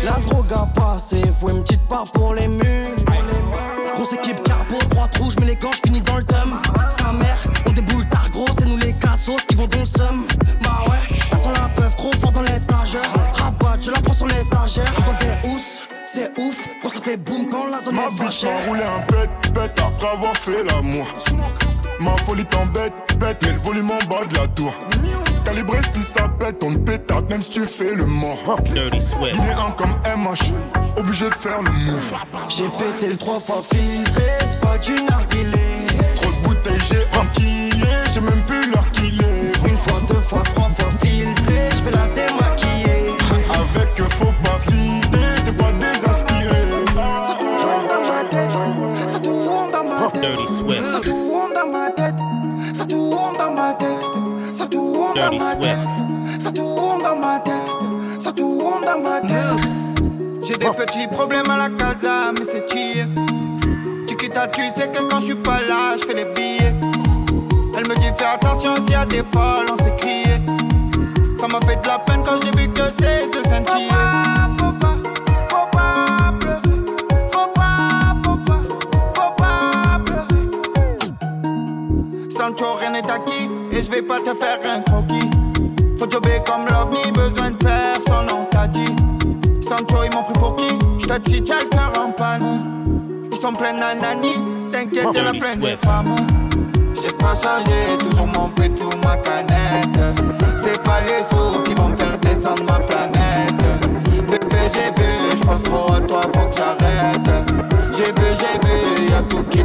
[0.04, 2.96] La drogue a passé, faut une petite part pour les mules.
[3.94, 6.54] Grosse équipe carbo, droite rouge, mais les gants, finis dans le thème.
[6.98, 10.26] Sa mère, on déboule tard gros, c'est nous les cassos qui vont dans le seum.
[10.62, 13.12] Bah ouais, ça sent la peuf trop fort dans l'étagère.
[13.34, 14.92] Rabat, je la prends sur l'étagère.
[14.96, 18.10] Je dans des housses, c'est ouf, quand ça fait boum quand la zone Ma est
[18.10, 21.06] bitch m'a roulé un bête, bête après avoir fait l'amour.
[22.00, 24.72] Ma folie t'embête, bête, mais le volume en bas de la tour.
[25.47, 28.61] Calibré si ça pète, on te pétate, même si tu fais le mort.
[28.74, 30.53] Guinéen comme MH,
[30.97, 32.12] obligé de faire le move.
[32.49, 35.86] J'ai pété le trois fois filtré, c'est pas du narguilé.
[36.16, 37.55] Trop de bouteilles, j'ai enquillé, j'ai
[60.59, 63.07] J'ai des petits problèmes à la casa, mais c'est chill.
[64.09, 66.74] Tu quittes à tu sais que quand je suis pas là, je fais les billets.
[67.76, 70.40] Elle me dit fais attention s'il y a des folles, on s'est crié.
[71.36, 73.92] Ça m'a fait de la peine quand j'ai vu que c'est de sentir.
[74.59, 74.96] Faut pas,
[75.50, 76.61] faut pas pleurer.
[77.30, 78.62] Faut pas, faut pas,
[79.14, 80.46] faut pas pleurer.
[82.30, 85.28] Sancho, rien n'est acquis et je vais pas te faire un croquis.
[85.98, 87.95] Faut jobber comme l'OVNI, besoin de personne,
[91.07, 92.62] te dis, tiens le cœur en panne.
[93.30, 94.34] Ils sont pleins d'anani,
[94.72, 96.14] t'inquiète, y'en a plein de femmes.
[97.00, 100.00] J'ai pas changé, toujours mon tout ma canette.
[100.57, 103.54] C'est pas les sous qui vont me faire descendre ma planète.
[104.28, 107.30] Bébé, j'ai bu, j'pense trop à toi, faut que j'arrête.
[107.92, 109.64] J'ai bu, j'ai bu, y'a tout qui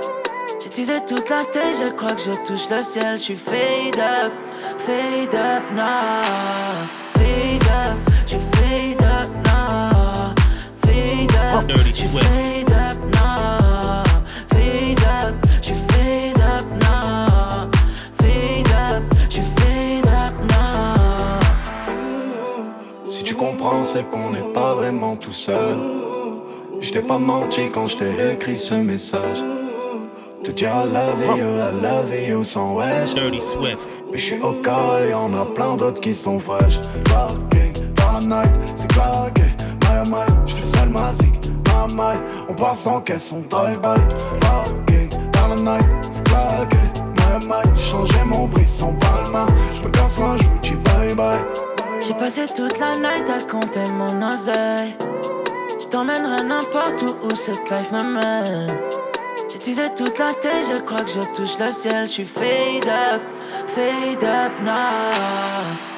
[0.73, 3.17] Teasé toute la tête, je crois que je touche le ciel.
[3.17, 4.31] Je suis fade up,
[4.77, 6.21] fade up now.
[7.13, 10.33] Fade up, je fade up now.
[10.77, 14.03] Fade up, je fade up now.
[14.47, 17.69] Fade up, je fade up now.
[18.13, 21.39] Fade up, je fade up now.
[23.05, 25.75] Si tu comprends, c'est qu'on n'est pas vraiment tout seul.
[26.79, 29.60] Je t'ai pas menti quand je t'ai écrit ce message.
[30.43, 33.13] Te dire I love you, I love you sans wesh.
[34.11, 36.79] Mais je suis au cas et y'en a plein d'autres qui sont fraîches.
[37.05, 39.43] Parking, dans la night, c'est claqué.
[39.83, 41.33] My oh my, je fais seul ma zik.
[41.67, 42.17] My my,
[42.49, 44.01] on passe en caisse, on drive-by.
[44.39, 46.77] Parking, dans la night, c'est claqué.
[47.17, 49.45] My oh my, j'ai changé mon brisson palma.
[49.75, 51.37] Je me casse loin, je vous dis bye bye.
[52.05, 54.95] J'ai passé toute la night à compter mon oseille.
[55.79, 58.75] Je t'emmènerai n'importe où où cette life m'amène.
[59.63, 62.07] Teasé toute la tête, je crois que je touche le ciel.
[62.07, 63.21] Je suis fade up,
[63.67, 65.90] fade up now.